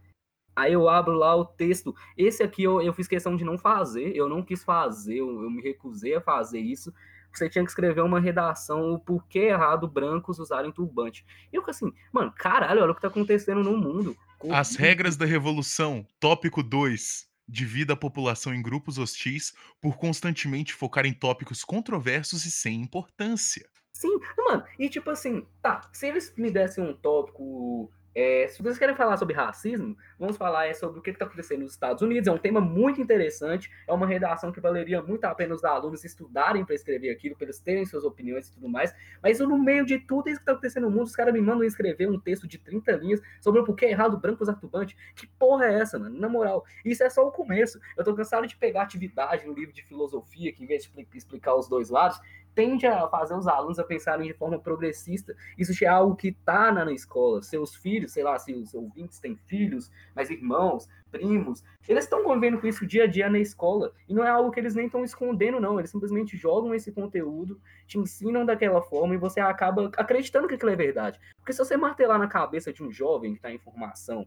[0.55, 1.95] Aí eu abro lá o texto.
[2.17, 5.51] Esse aqui eu, eu fiz questão de não fazer, eu não quis fazer, eu, eu
[5.51, 6.93] me recusei a fazer isso.
[7.33, 11.25] Você tinha que escrever uma redação, o porquê errado brancos usarem turbante.
[11.53, 14.17] E eu assim, mano, caralho, olha o que tá acontecendo no mundo.
[14.51, 21.07] As regras da revolução, tópico 2 divida a população em grupos hostis por constantemente focar
[21.07, 23.69] em tópicos controversos e sem importância.
[23.97, 28.79] Sim, mano, e tipo assim, tá, se eles me dessem um tópico é, se vocês
[28.79, 32.27] querem falar sobre racismo, vamos falar é, sobre o que está acontecendo nos Estados Unidos.
[32.27, 36.03] É um tema muito interessante, é uma redação que valeria muito a pena os alunos
[36.03, 38.95] estudarem para escrever aquilo, para eles terem suas opiniões e tudo mais.
[39.23, 41.63] Mas no meio de tudo isso que está acontecendo no mundo, os caras me mandam
[41.63, 44.97] escrever um texto de 30 linhas sobre o porquê é errado branco usar turbante.
[45.15, 46.19] Que porra é essa, mano?
[46.19, 47.79] Na moral, isso é só o começo.
[47.99, 51.55] Eu tô cansado de pegar atividade no livro de filosofia, que em vez de explicar
[51.55, 52.19] os dois lados,
[52.57, 55.37] tende a fazer os alunos a pensarem de forma progressista.
[55.59, 57.43] Isso já é algo que está na, escola.
[57.43, 62.59] Seus filhos, sei lá, se os ouvintes têm filhos, mas irmãos, primos, eles estão convivendo
[62.59, 63.93] com isso dia a dia na escola.
[64.09, 65.79] E não é algo que eles nem estão escondendo, não.
[65.79, 70.71] Eles simplesmente jogam esse conteúdo, te ensinam daquela forma e você acaba acreditando que aquilo
[70.71, 71.21] é verdade.
[71.37, 74.27] Porque se você martelar na cabeça de um jovem que está em formação,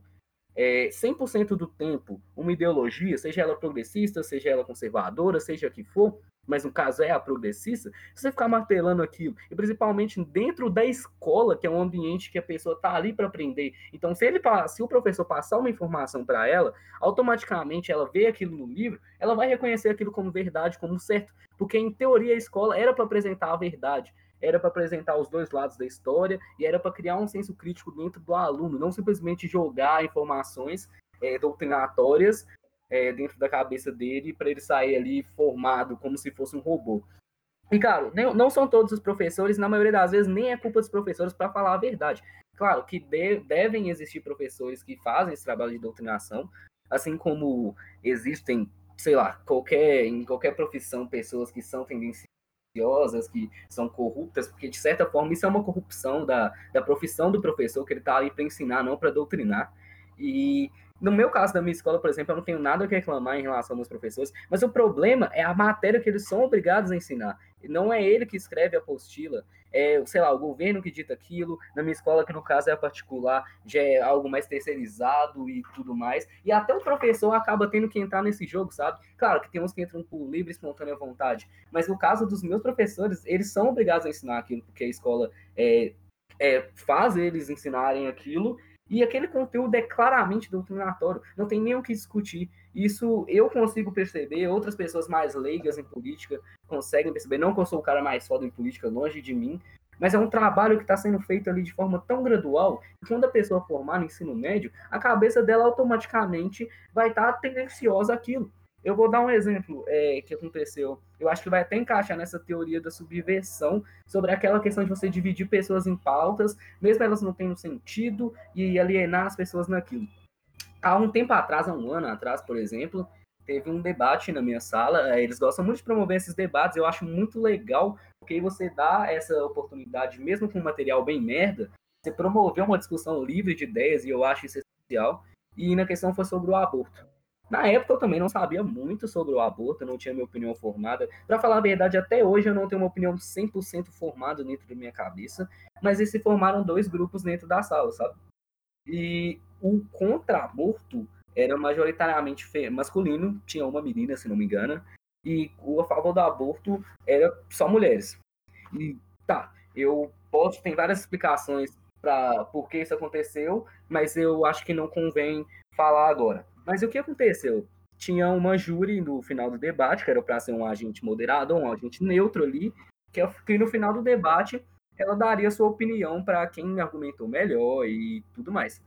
[0.61, 6.19] é, 100% do tempo uma ideologia, seja ela progressista, seja ela conservadora, seja que for,
[6.45, 10.83] mas no caso é a progressista, se você ficar martelando aquilo, e principalmente dentro da
[10.83, 13.73] escola, que é um ambiente que a pessoa está ali para aprender.
[13.93, 18.57] Então, se ele se o professor passar uma informação para ela, automaticamente ela vê aquilo
[18.57, 22.77] no livro, ela vai reconhecer aquilo como verdade, como certo, porque em teoria a escola
[22.77, 26.79] era para apresentar a verdade era para apresentar os dois lados da história e era
[26.79, 30.89] para criar um senso crítico dentro do aluno, não simplesmente jogar informações
[31.21, 32.47] é, doutrinatórias
[32.89, 37.03] é, dentro da cabeça dele para ele sair ali formado como se fosse um robô.
[37.71, 40.89] E, claro, não são todos os professores, na maioria das vezes nem é culpa dos
[40.89, 42.23] professores para falar a verdade.
[42.55, 46.49] Claro que de, devem existir professores que fazem esse trabalho de doutrinação,
[46.89, 52.25] assim como existem, sei lá, qualquer, em qualquer profissão, pessoas que são tendenciosas,
[52.73, 57.41] que são corruptas, porque de certa forma isso é uma corrupção da, da profissão do
[57.41, 59.73] professor, que ele está ali para ensinar, não para doutrinar.
[60.17, 63.37] E no meu caso da minha escola, por exemplo, eu não tenho nada que reclamar
[63.37, 66.95] em relação aos professores, mas o problema é a matéria que eles são obrigados a
[66.95, 67.37] ensinar.
[67.63, 71.59] Não é ele que escreve a apostila, é, sei lá, o governo que dita aquilo.
[71.75, 75.61] Na minha escola, que no caso é a particular, já é algo mais terceirizado e
[75.73, 76.27] tudo mais.
[76.43, 78.99] E até o professor acaba tendo que entrar nesse jogo, sabe?
[79.17, 82.61] Claro que tem uns que entram por livre espontânea vontade, mas no caso dos meus
[82.61, 85.93] professores, eles são obrigados a ensinar aquilo, porque a escola é,
[86.39, 88.57] é, faz eles ensinarem aquilo
[88.89, 92.49] e aquele conteúdo é claramente doutrinatório, não tem nem o que discutir.
[92.73, 97.37] Isso eu consigo perceber, outras pessoas mais leigas em política conseguem perceber.
[97.37, 99.59] Não que eu sou o cara mais foda em política, longe de mim,
[99.99, 103.25] mas é um trabalho que está sendo feito ali de forma tão gradual que quando
[103.25, 108.51] a pessoa formar no ensino médio, a cabeça dela automaticamente vai estar tá tendenciosa àquilo.
[108.81, 111.01] Eu vou dar um exemplo é, que aconteceu.
[111.19, 115.09] Eu acho que vai até encaixar nessa teoria da subversão sobre aquela questão de você
[115.09, 120.07] dividir pessoas em pautas, mesmo elas não tendo sentido, e alienar as pessoas naquilo.
[120.81, 123.07] Há um tempo atrás, há um ano atrás, por exemplo,
[123.45, 125.13] teve um debate na minha sala.
[125.13, 129.11] É, eles gostam muito de promover esses debates, eu acho muito legal, porque você dá
[129.11, 131.69] essa oportunidade, mesmo com um material bem merda,
[132.01, 135.23] você promover uma discussão livre de ideias, e eu acho isso essencial.
[135.57, 137.05] E na questão foi sobre o aborto.
[137.49, 141.09] Na época eu também não sabia muito sobre o aborto, não tinha minha opinião formada.
[141.25, 144.75] Para falar a verdade, até hoje eu não tenho uma opinião 100% formada dentro da
[144.75, 145.49] minha cabeça,
[145.81, 148.15] mas eles se formaram dois grupos dentro da sala, sabe?
[148.85, 154.81] E o contra-aborto era majoritariamente masculino, tinha uma menina, se não me engano,
[155.25, 158.17] e o a favor do aborto era só mulheres.
[158.73, 164.65] E tá, eu posso, tem várias explicações para por que isso aconteceu, mas eu acho
[164.65, 165.45] que não convém
[165.75, 166.45] falar agora.
[166.65, 167.67] Mas o que aconteceu?
[167.97, 171.71] Tinha uma júri no final do debate, que era para ser um agente moderado, um
[171.71, 172.73] agente neutro ali,
[173.11, 174.63] que, que no final do debate
[174.97, 178.81] ela daria sua opinião para quem argumentou melhor e tudo mais.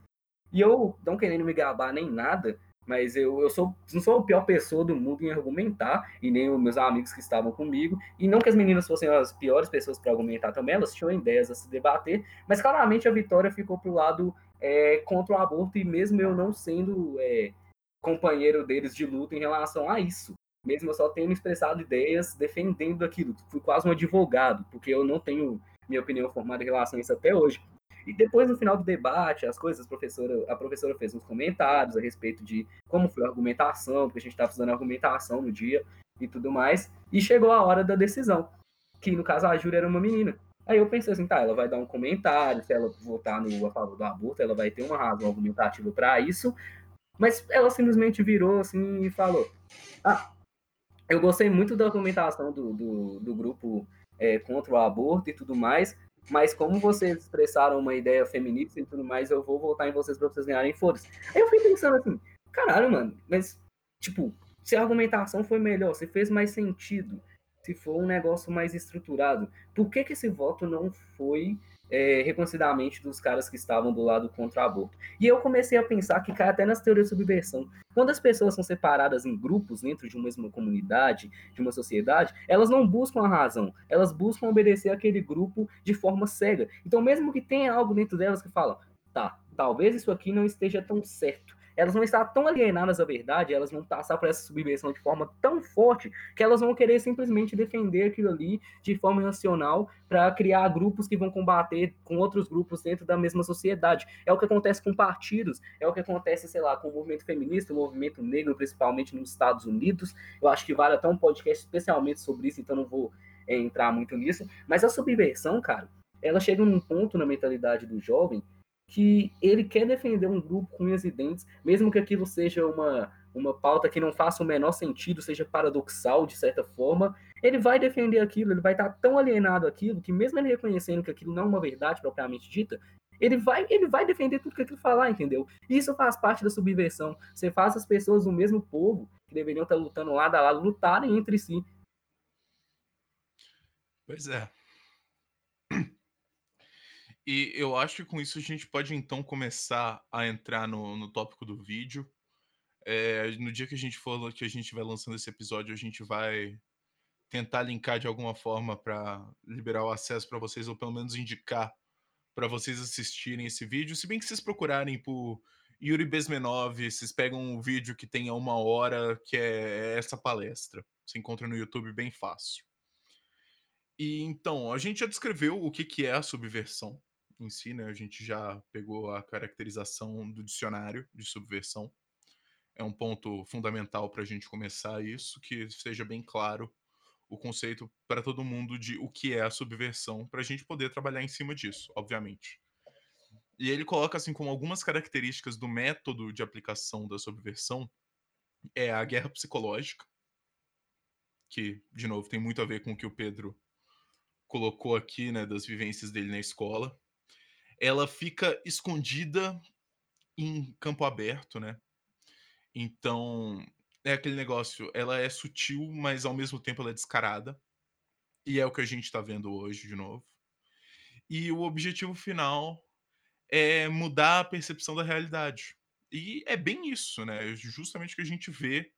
[0.53, 4.23] E eu, não querendo me gabar nem nada, mas eu, eu sou, não sou a
[4.23, 8.27] pior pessoa do mundo em argumentar, e nem os meus amigos que estavam comigo, e
[8.27, 11.55] não que as meninas fossem as piores pessoas para argumentar também, elas tinham ideias a
[11.55, 16.21] se debater, mas claramente a vitória ficou pro lado é, contra o aborto, e mesmo
[16.21, 17.51] eu não sendo é,
[18.01, 20.33] companheiro deles de luta em relação a isso.
[20.65, 23.35] Mesmo eu só tendo expressado ideias defendendo aquilo.
[23.49, 27.11] Fui quase um advogado, porque eu não tenho minha opinião formada em relação a isso
[27.11, 27.61] até hoje.
[28.05, 31.95] E depois, no final do debate, as coisas, a professora, a professora fez uns comentários
[31.95, 35.83] a respeito de como foi a argumentação, porque a gente estava fazendo argumentação no dia
[36.19, 36.91] e tudo mais.
[37.11, 38.49] E chegou a hora da decisão,
[38.99, 40.37] que no caso a Júlia era uma menina.
[40.65, 43.71] Aí eu pensei assim, tá, ela vai dar um comentário, se ela votar no a
[43.71, 46.55] favor do aborto, ela vai ter uma razão argumentativa para isso,
[47.19, 49.49] mas ela simplesmente virou assim e falou:
[50.03, 50.31] Ah,
[51.09, 53.85] eu gostei muito da argumentação do, do, do grupo
[54.17, 55.97] é, contra o aborto e tudo mais,
[56.29, 60.17] mas como vocês expressaram uma ideia feminista e tudo mais, eu vou voltar em vocês
[60.17, 61.07] pra vocês ganharem foda-se.
[61.35, 62.19] Aí eu fui pensando assim,
[62.51, 63.59] caralho, mano, mas,
[64.01, 64.33] tipo,
[64.63, 67.21] se a argumentação foi melhor, se fez mais sentido,
[67.63, 71.57] se for um negócio mais estruturado, por que que esse voto não foi
[71.93, 74.97] é, reconhecidamente dos caras que estavam do lado contra o aborto.
[75.19, 77.69] E eu comecei a pensar que cai até nas teorias de subversão.
[77.93, 82.33] Quando as pessoas são separadas em grupos dentro de uma mesma comunidade, de uma sociedade,
[82.47, 86.67] elas não buscam a razão, elas buscam obedecer aquele grupo de forma cega.
[86.83, 88.79] Então, mesmo que tenha algo dentro delas que fala,
[89.13, 93.53] tá, talvez isso aqui não esteja tão certo, elas vão estar tão alienadas à verdade,
[93.53, 97.55] elas vão passar por essa subversão de forma tão forte que elas vão querer simplesmente
[97.55, 102.81] defender aquilo ali de forma racional para criar grupos que vão combater com outros grupos
[102.81, 104.05] dentro da mesma sociedade.
[104.25, 107.25] É o que acontece com partidos, é o que acontece, sei lá, com o movimento
[107.25, 110.13] feminista, o movimento negro, principalmente nos Estados Unidos.
[110.41, 113.11] Eu acho que vale até um podcast especialmente sobre isso, então não vou
[113.47, 114.45] é, entrar muito nisso.
[114.67, 115.89] Mas a subversão, cara,
[116.21, 118.41] ela chega num ponto na mentalidade do jovem
[118.87, 123.11] que ele quer defender um grupo com unhas e dentes, mesmo que aquilo seja uma,
[123.33, 127.79] uma pauta que não faça o menor sentido, seja paradoxal de certa forma, ele vai
[127.79, 131.43] defender aquilo, ele vai estar tão alienado aquilo que mesmo ele reconhecendo que aquilo não
[131.43, 132.79] é uma verdade propriamente dita,
[133.19, 135.47] ele vai, ele vai defender tudo que aquilo falar, entendeu?
[135.69, 137.17] Isso faz parte da subversão.
[137.33, 141.17] Você faz as pessoas do mesmo povo, que deveriam estar lutando lado a lado, lutarem
[141.17, 141.63] entre si.
[144.05, 144.49] Pois é.
[147.25, 151.09] E eu acho que com isso a gente pode então começar a entrar no, no
[151.09, 152.09] tópico do vídeo.
[152.85, 155.77] É, no dia que a gente for que a gente vai lançando esse episódio, a
[155.77, 156.59] gente vai
[157.29, 161.73] tentar linkar de alguma forma para liberar o acesso para vocês, ou pelo menos indicar
[162.35, 163.95] para vocês assistirem esse vídeo.
[163.95, 165.41] Se bem que vocês procurarem por
[165.81, 170.85] Yuri Bezmenov, vocês pegam um vídeo que tenha uma hora, que é essa palestra.
[171.05, 172.65] Se encontra no YouTube bem fácil.
[173.97, 177.01] E então, a gente já descreveu o que, que é a subversão
[177.39, 177.85] em si, né?
[177.85, 181.91] A gente já pegou a caracterização do dicionário de subversão.
[182.75, 186.73] É um ponto fundamental para a gente começar isso, que seja bem claro
[187.29, 190.91] o conceito para todo mundo de o que é a subversão, para a gente poder
[190.91, 192.61] trabalhar em cima disso, obviamente.
[193.59, 197.89] E ele coloca assim como algumas características do método de aplicação da subversão
[198.75, 200.05] é a guerra psicológica,
[201.49, 203.59] que de novo tem muito a ver com o que o Pedro
[204.47, 206.97] colocou aqui, né, das vivências dele na escola
[207.83, 209.61] ela fica escondida
[210.37, 211.77] em campo aberto, né?
[212.73, 213.61] Então,
[214.05, 217.59] é aquele negócio, ela é sutil, mas ao mesmo tempo ela é descarada.
[218.45, 220.25] E é o que a gente está vendo hoje de novo.
[221.29, 222.81] E o objetivo final
[223.49, 225.75] é mudar a percepção da realidade.
[226.09, 227.53] E é bem isso, né?
[227.53, 228.93] Justamente o que a gente vê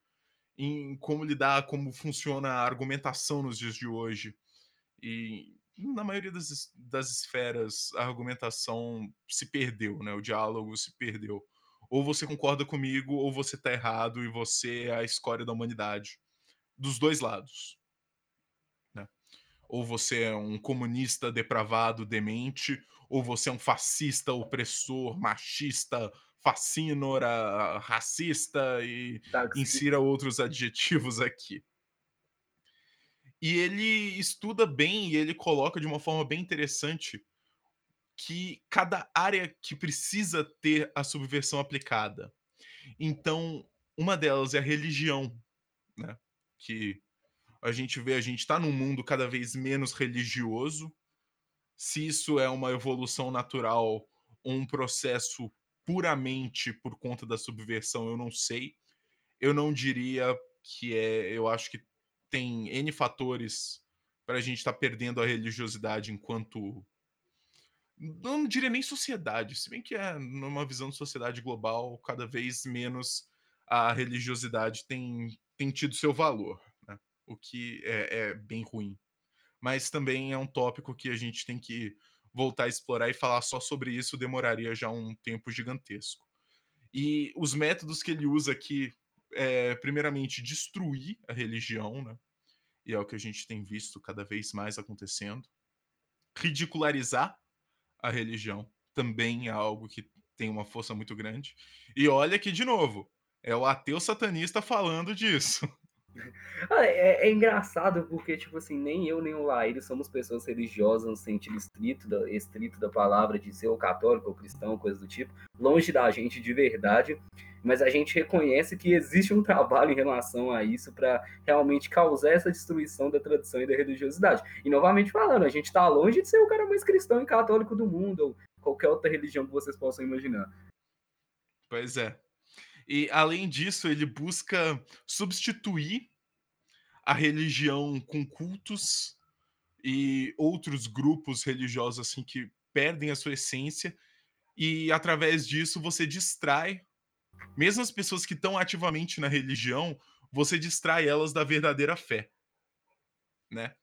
[0.55, 4.37] em como lidar, como funciona a argumentação nos dias de hoje.
[5.01, 10.13] E na maioria das, das esferas, a argumentação se perdeu, né?
[10.13, 11.43] O diálogo se perdeu.
[11.89, 16.19] Ou você concorda comigo, ou você tá errado e você é a escória da humanidade.
[16.77, 17.77] Dos dois lados.
[18.93, 19.07] Né?
[19.67, 26.11] Ou você é um comunista depravado, demente, ou você é um fascista, opressor, machista,
[26.41, 29.61] fascínora, racista e Taxi.
[29.61, 31.63] insira outros adjetivos aqui.
[33.45, 37.23] E ele estuda bem e ele coloca de uma forma bem interessante
[38.17, 42.33] que cada área que precisa ter a subversão aplicada.
[42.99, 43.63] Então,
[43.95, 45.39] uma delas é a religião,
[45.95, 46.17] né?
[46.57, 46.99] Que
[47.61, 50.91] a gente vê, a gente está num mundo cada vez menos religioso.
[51.77, 54.09] Se isso é uma evolução natural
[54.43, 55.53] ou um processo
[55.85, 58.75] puramente por conta da subversão, eu não sei.
[59.39, 61.31] Eu não diria que é.
[61.31, 61.85] Eu acho que
[62.35, 63.81] tem N fatores
[64.25, 66.85] para a gente estar tá perdendo a religiosidade enquanto.
[67.97, 72.65] Não diria nem sociedade, se bem que é numa visão de sociedade global, cada vez
[72.65, 73.25] menos
[73.65, 76.99] a religiosidade tem, tem tido seu valor, né?
[77.25, 78.99] o que é, é bem ruim.
[79.61, 81.95] Mas também é um tópico que a gente tem que
[82.33, 86.27] voltar a explorar e falar só sobre isso demoraria já um tempo gigantesco.
[86.93, 88.93] E os métodos que ele usa aqui
[89.35, 92.17] é, primeiramente, destruir a religião, né?
[92.85, 95.47] E é o que a gente tem visto cada vez mais acontecendo.
[96.37, 97.37] Ridicularizar
[98.01, 101.55] a religião também é algo que tem uma força muito grande.
[101.95, 103.09] E olha que, de novo,
[103.43, 105.67] é o ateu satanista falando disso.
[106.69, 111.09] Ah, é, é, engraçado porque, tipo assim, nem eu nem o Laírio somos pessoas religiosas
[111.09, 115.07] no sentido estrito da, estrito da palavra de ser ou católico ou cristão, coisa do
[115.07, 117.21] tipo, longe da gente de verdade,
[117.65, 122.29] mas a gente reconhece que existe um trabalho em relação a isso para realmente causar
[122.29, 124.43] essa destruição da tradição e da religiosidade.
[124.63, 127.75] E novamente falando, a gente está longe de ser o cara mais cristão e católico
[127.75, 130.47] do mundo, ou qualquer outra religião que vocês possam imaginar.
[131.67, 132.15] Pois é.
[132.87, 136.07] E além disso, ele busca substituir
[137.03, 139.17] a religião com cultos
[139.83, 143.97] e outros grupos religiosos assim que perdem a sua essência
[144.55, 146.81] e através disso você distrai
[147.55, 149.99] mesmo as pessoas que estão ativamente na religião,
[150.31, 152.29] você distrai elas da verdadeira fé,
[153.51, 153.75] né?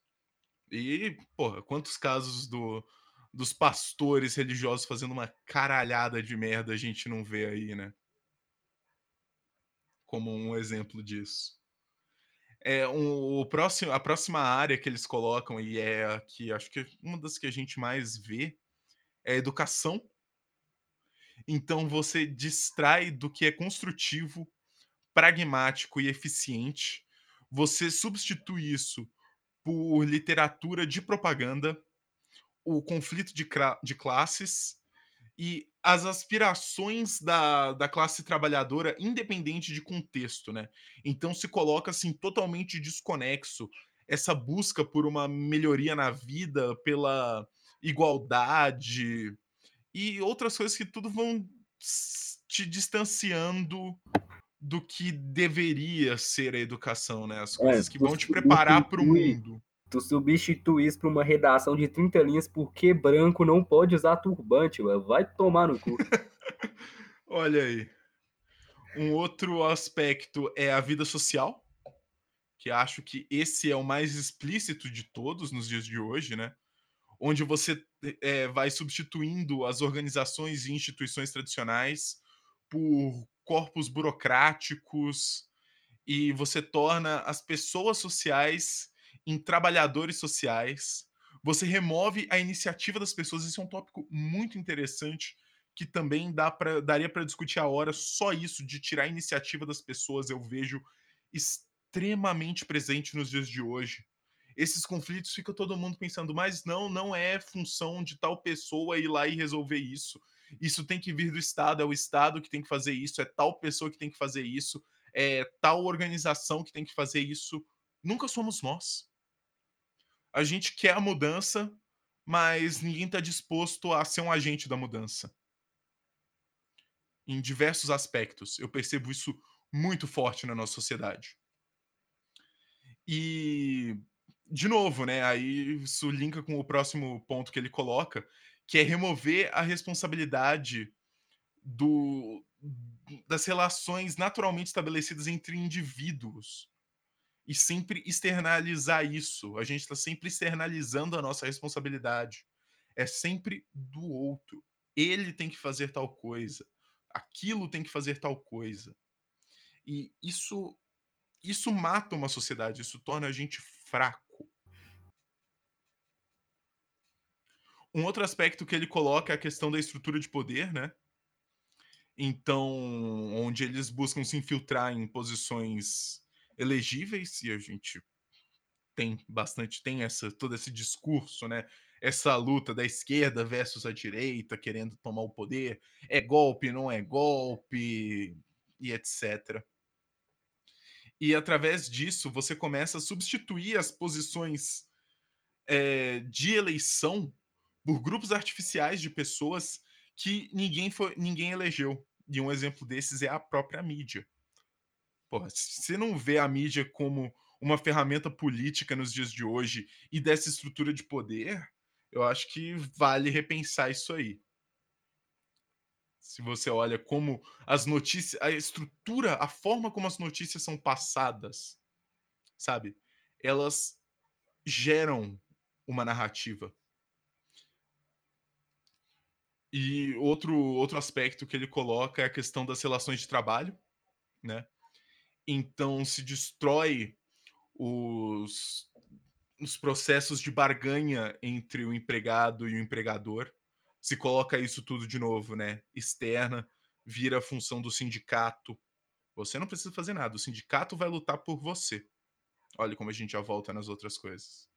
[0.71, 2.85] E, porra, quantos casos do,
[3.33, 7.93] dos pastores religiosos fazendo uma caralhada de merda a gente não vê aí, né?
[10.07, 11.61] Como um exemplo disso.
[12.65, 16.87] É, um, o próximo, a próxima área que eles colocam, e é aqui, acho que
[17.03, 18.57] uma das que a gente mais vê,
[19.25, 20.01] é a educação.
[21.47, 24.49] Então você distrai do que é construtivo,
[25.15, 27.05] pragmático e eficiente.
[27.51, 29.09] Você substitui isso
[29.63, 31.79] por literatura de propaganda,
[32.65, 33.49] o conflito de,
[33.83, 34.77] de classes
[35.39, 40.69] e as aspirações da, da classe trabalhadora, independente de contexto, né?
[41.05, 43.69] Então se coloca assim totalmente desconexo
[44.07, 47.47] essa busca por uma melhoria na vida, pela
[47.83, 49.37] igualdade
[49.95, 51.47] e outras coisas que tudo vão
[52.49, 53.97] te distanciando
[54.61, 57.41] do que deveria ser a educação, né?
[57.41, 61.23] As coisas é, que vão te preparar para o mundo tu substitui isso por uma
[61.23, 64.97] redação de 30 linhas porque branco não pode usar turbante, ué.
[64.99, 65.99] vai tomar no cu.
[67.29, 67.91] Olha aí.
[68.97, 71.63] Um outro aspecto é a vida social,
[72.59, 76.55] que acho que esse é o mais explícito de todos nos dias de hoje, né?
[77.25, 77.81] Onde você
[78.21, 82.17] é, vai substituindo as organizações e instituições tradicionais
[82.69, 85.45] por corpos burocráticos
[86.07, 88.91] e você torna as pessoas sociais
[89.27, 91.07] em trabalhadores sociais.
[91.45, 93.45] Você remove a iniciativa das pessoas.
[93.45, 95.37] Isso é um tópico muito interessante
[95.77, 97.93] que também dá pra, daria para discutir a hora.
[97.93, 100.83] Só isso de tirar a iniciativa das pessoas eu vejo
[101.33, 104.05] extremamente presente nos dias de hoje.
[104.57, 109.09] Esses conflitos fica todo mundo pensando, mas não, não é função de tal pessoa ir
[109.09, 110.21] lá e resolver isso.
[110.61, 113.25] Isso tem que vir do Estado, é o Estado que tem que fazer isso, é
[113.25, 114.83] tal pessoa que tem que fazer isso,
[115.15, 117.65] é tal organização que tem que fazer isso.
[118.03, 119.11] Nunca somos nós
[120.33, 121.71] a gente quer a mudança,
[122.25, 125.35] mas ninguém está disposto a ser um agente da mudança.
[127.27, 128.59] Em diversos aspectos.
[128.59, 129.39] Eu percebo isso
[129.71, 131.37] muito forte na nossa sociedade.
[133.07, 133.97] E,
[134.53, 135.23] de novo, né?
[135.25, 138.27] Aí isso linka com o próximo ponto que ele coloca,
[138.67, 140.93] que é remover a responsabilidade
[141.65, 142.45] do,
[143.27, 146.69] das relações naturalmente estabelecidas entre indivíduos
[147.49, 149.57] e sempre externalizar isso.
[149.57, 152.47] A gente está sempre externalizando a nossa responsabilidade.
[152.95, 154.63] É sempre do outro.
[154.95, 156.67] Ele tem que fazer tal coisa.
[157.09, 158.95] Aquilo tem que fazer tal coisa.
[159.87, 160.77] E isso
[161.43, 164.32] isso mata uma sociedade, isso torna a gente fraco.
[167.95, 170.91] Um outro aspecto que ele coloca é a questão da estrutura de poder, né?
[172.17, 172.69] Então,
[173.35, 176.23] onde eles buscam se infiltrar em posições
[176.59, 178.03] elegíveis, e a gente
[178.95, 181.67] tem bastante, tem essa, todo esse discurso, né?
[182.01, 185.81] Essa luta da esquerda versus a direita, querendo tomar o poder.
[186.09, 188.37] É golpe, não é golpe,
[188.81, 189.63] e etc.
[191.21, 194.85] E através disso, você começa a substituir as posições
[195.67, 197.33] é, de eleição
[197.85, 199.81] por grupos artificiais de pessoas
[200.17, 202.07] que ninguém, foi, ninguém elegeu.
[202.29, 204.27] E um exemplo desses é a própria mídia.
[205.29, 210.21] Porra, você não vê a mídia como uma ferramenta política nos dias de hoje e
[210.21, 211.65] dessa estrutura de poder,
[212.11, 214.41] eu acho que vale repensar isso aí.
[216.21, 221.79] Se você olha como as notícias, a estrutura, a forma como as notícias são passadas,
[222.57, 222.97] sabe?
[223.43, 223.99] Elas
[224.65, 225.41] geram
[225.87, 226.75] uma narrativa.
[229.73, 233.77] E outro, outro aspecto que ele coloca é a questão das relações de trabalho,
[234.43, 234.67] né?
[235.47, 237.17] Então se destrói
[237.75, 238.91] os,
[239.59, 243.51] os processos de barganha entre o empregado e o empregador.
[243.99, 245.83] Se coloca isso tudo de novo, né?
[245.95, 246.69] Externa,
[247.05, 248.79] vira a função do sindicato.
[249.35, 252.05] Você não precisa fazer nada, o sindicato vai lutar por você.
[252.79, 254.69] Olha como a gente já volta nas outras coisas.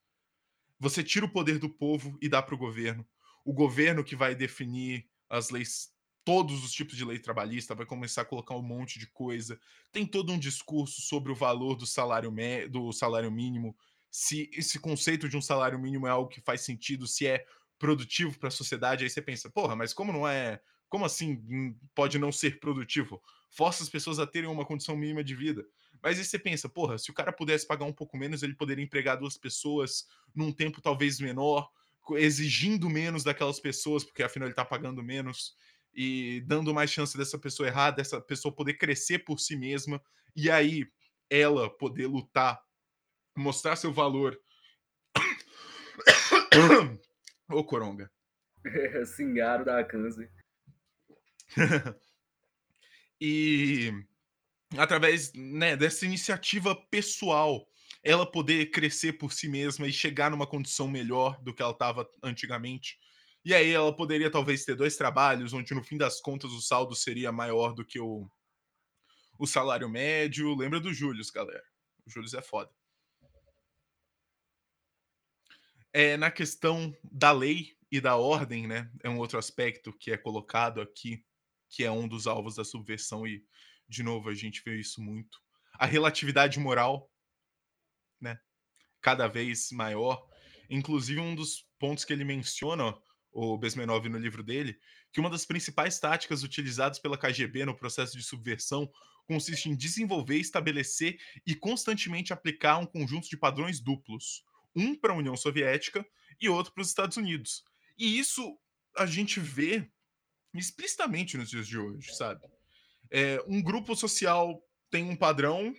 [0.79, 3.05] Você tira o poder do povo e dá para o governo
[3.45, 5.93] o governo que vai definir as leis,
[6.25, 9.57] todos os tipos de lei trabalhista, vai começar a colocar um monte de coisa.
[9.91, 12.33] Tem todo um discurso sobre o valor do salário,
[12.69, 13.77] do salário mínimo,
[14.17, 17.45] se esse conceito de um salário mínimo é algo que faz sentido, se é
[17.77, 20.61] produtivo para a sociedade, aí você pensa, porra, mas como não é.
[20.87, 23.21] Como assim pode não ser produtivo?
[23.49, 25.67] Força as pessoas a terem uma condição mínima de vida.
[26.01, 28.85] Mas aí você pensa, porra, se o cara pudesse pagar um pouco menos, ele poderia
[28.85, 31.69] empregar duas pessoas num tempo talvez menor,
[32.11, 35.55] exigindo menos daquelas pessoas, porque afinal ele está pagando menos,
[35.93, 40.03] e dando mais chance dessa pessoa errar, dessa pessoa poder crescer por si mesma,
[40.35, 40.85] e aí
[41.29, 42.61] ela poder lutar,
[43.35, 44.37] mostrar seu valor.
[47.49, 48.11] Ô, Coronga.
[49.15, 50.29] Singaro da câncer.
[53.21, 53.91] e
[54.77, 57.65] através né, dessa iniciativa pessoal
[58.05, 62.07] ela poder crescer por si mesma e chegar numa condição melhor do que ela estava
[62.21, 62.99] antigamente.
[63.43, 66.95] E aí ela poderia talvez ter dois trabalhos, onde no fim das contas o saldo
[66.95, 68.29] seria maior do que o,
[69.39, 70.55] o salário médio.
[70.55, 71.63] Lembra do Július, galera.
[72.05, 72.71] O Július é foda.
[75.91, 78.91] É, na questão da lei e da ordem, né?
[79.03, 81.25] É um outro aspecto que é colocado aqui,
[81.69, 83.43] que é um dos alvos da subversão, e,
[83.89, 85.39] de novo, a gente vê isso muito.
[85.73, 87.09] A relatividade moral
[89.05, 90.27] cada vez maior.
[90.67, 92.97] Inclusive, um dos pontos que ele menciona,
[93.31, 94.79] o Besmenov, no livro dele,
[95.13, 98.91] que uma das principais táticas utilizadas pela KGB no processo de subversão
[99.27, 104.43] consiste em desenvolver, estabelecer e constantemente aplicar um conjunto de padrões duplos,
[104.75, 106.03] um para a União Soviética
[106.41, 107.63] e outro para os Estados Unidos.
[107.99, 108.57] E isso
[108.97, 109.87] a gente vê
[110.51, 112.41] explicitamente nos dias de hoje, sabe?
[113.11, 115.75] É, um grupo social tem um padrão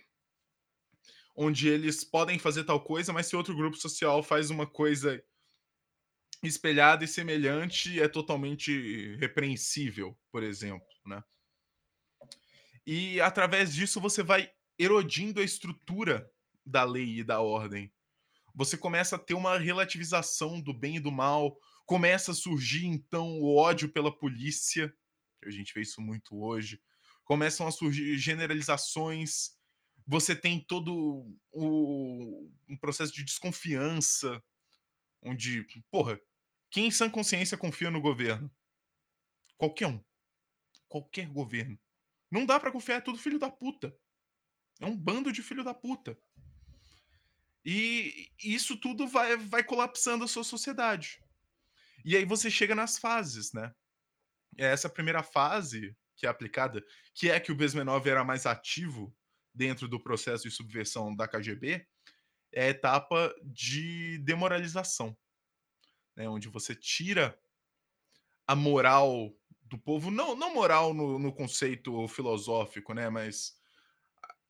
[1.37, 5.23] onde eles podem fazer tal coisa, mas se outro grupo social faz uma coisa
[6.43, 11.23] espelhada e semelhante, é totalmente repreensível, por exemplo, né?
[12.85, 16.29] E através disso você vai erodindo a estrutura
[16.65, 17.93] da lei e da ordem.
[18.55, 23.39] Você começa a ter uma relativização do bem e do mal, começa a surgir então
[23.39, 24.91] o ódio pela polícia,
[25.45, 26.81] a gente vê isso muito hoje.
[27.23, 29.56] Começam a surgir generalizações
[30.07, 34.41] você tem todo o, um processo de desconfiança,
[35.21, 36.17] onde, porra,
[36.71, 38.49] quem em sã consciência confia no governo?
[39.57, 40.01] Qualquer um.
[40.87, 41.77] Qualquer governo.
[42.31, 43.93] Não dá para confiar, é tudo filho da puta.
[44.79, 46.17] É um bando de filho da puta.
[47.65, 51.21] E isso tudo vai, vai colapsando a sua sociedade.
[52.05, 53.75] E aí você chega nas fases, né?
[54.57, 56.81] É essa primeira fase que é aplicada,
[57.13, 59.13] que é que o Besmenov era mais ativo
[59.57, 61.85] dentro do processo de subversão da KGB
[62.53, 65.17] é a etapa de demoralização,
[66.15, 67.39] né, onde você tira
[68.47, 69.33] a moral
[69.63, 73.59] do povo, não não moral no no conceito filosófico, né, mas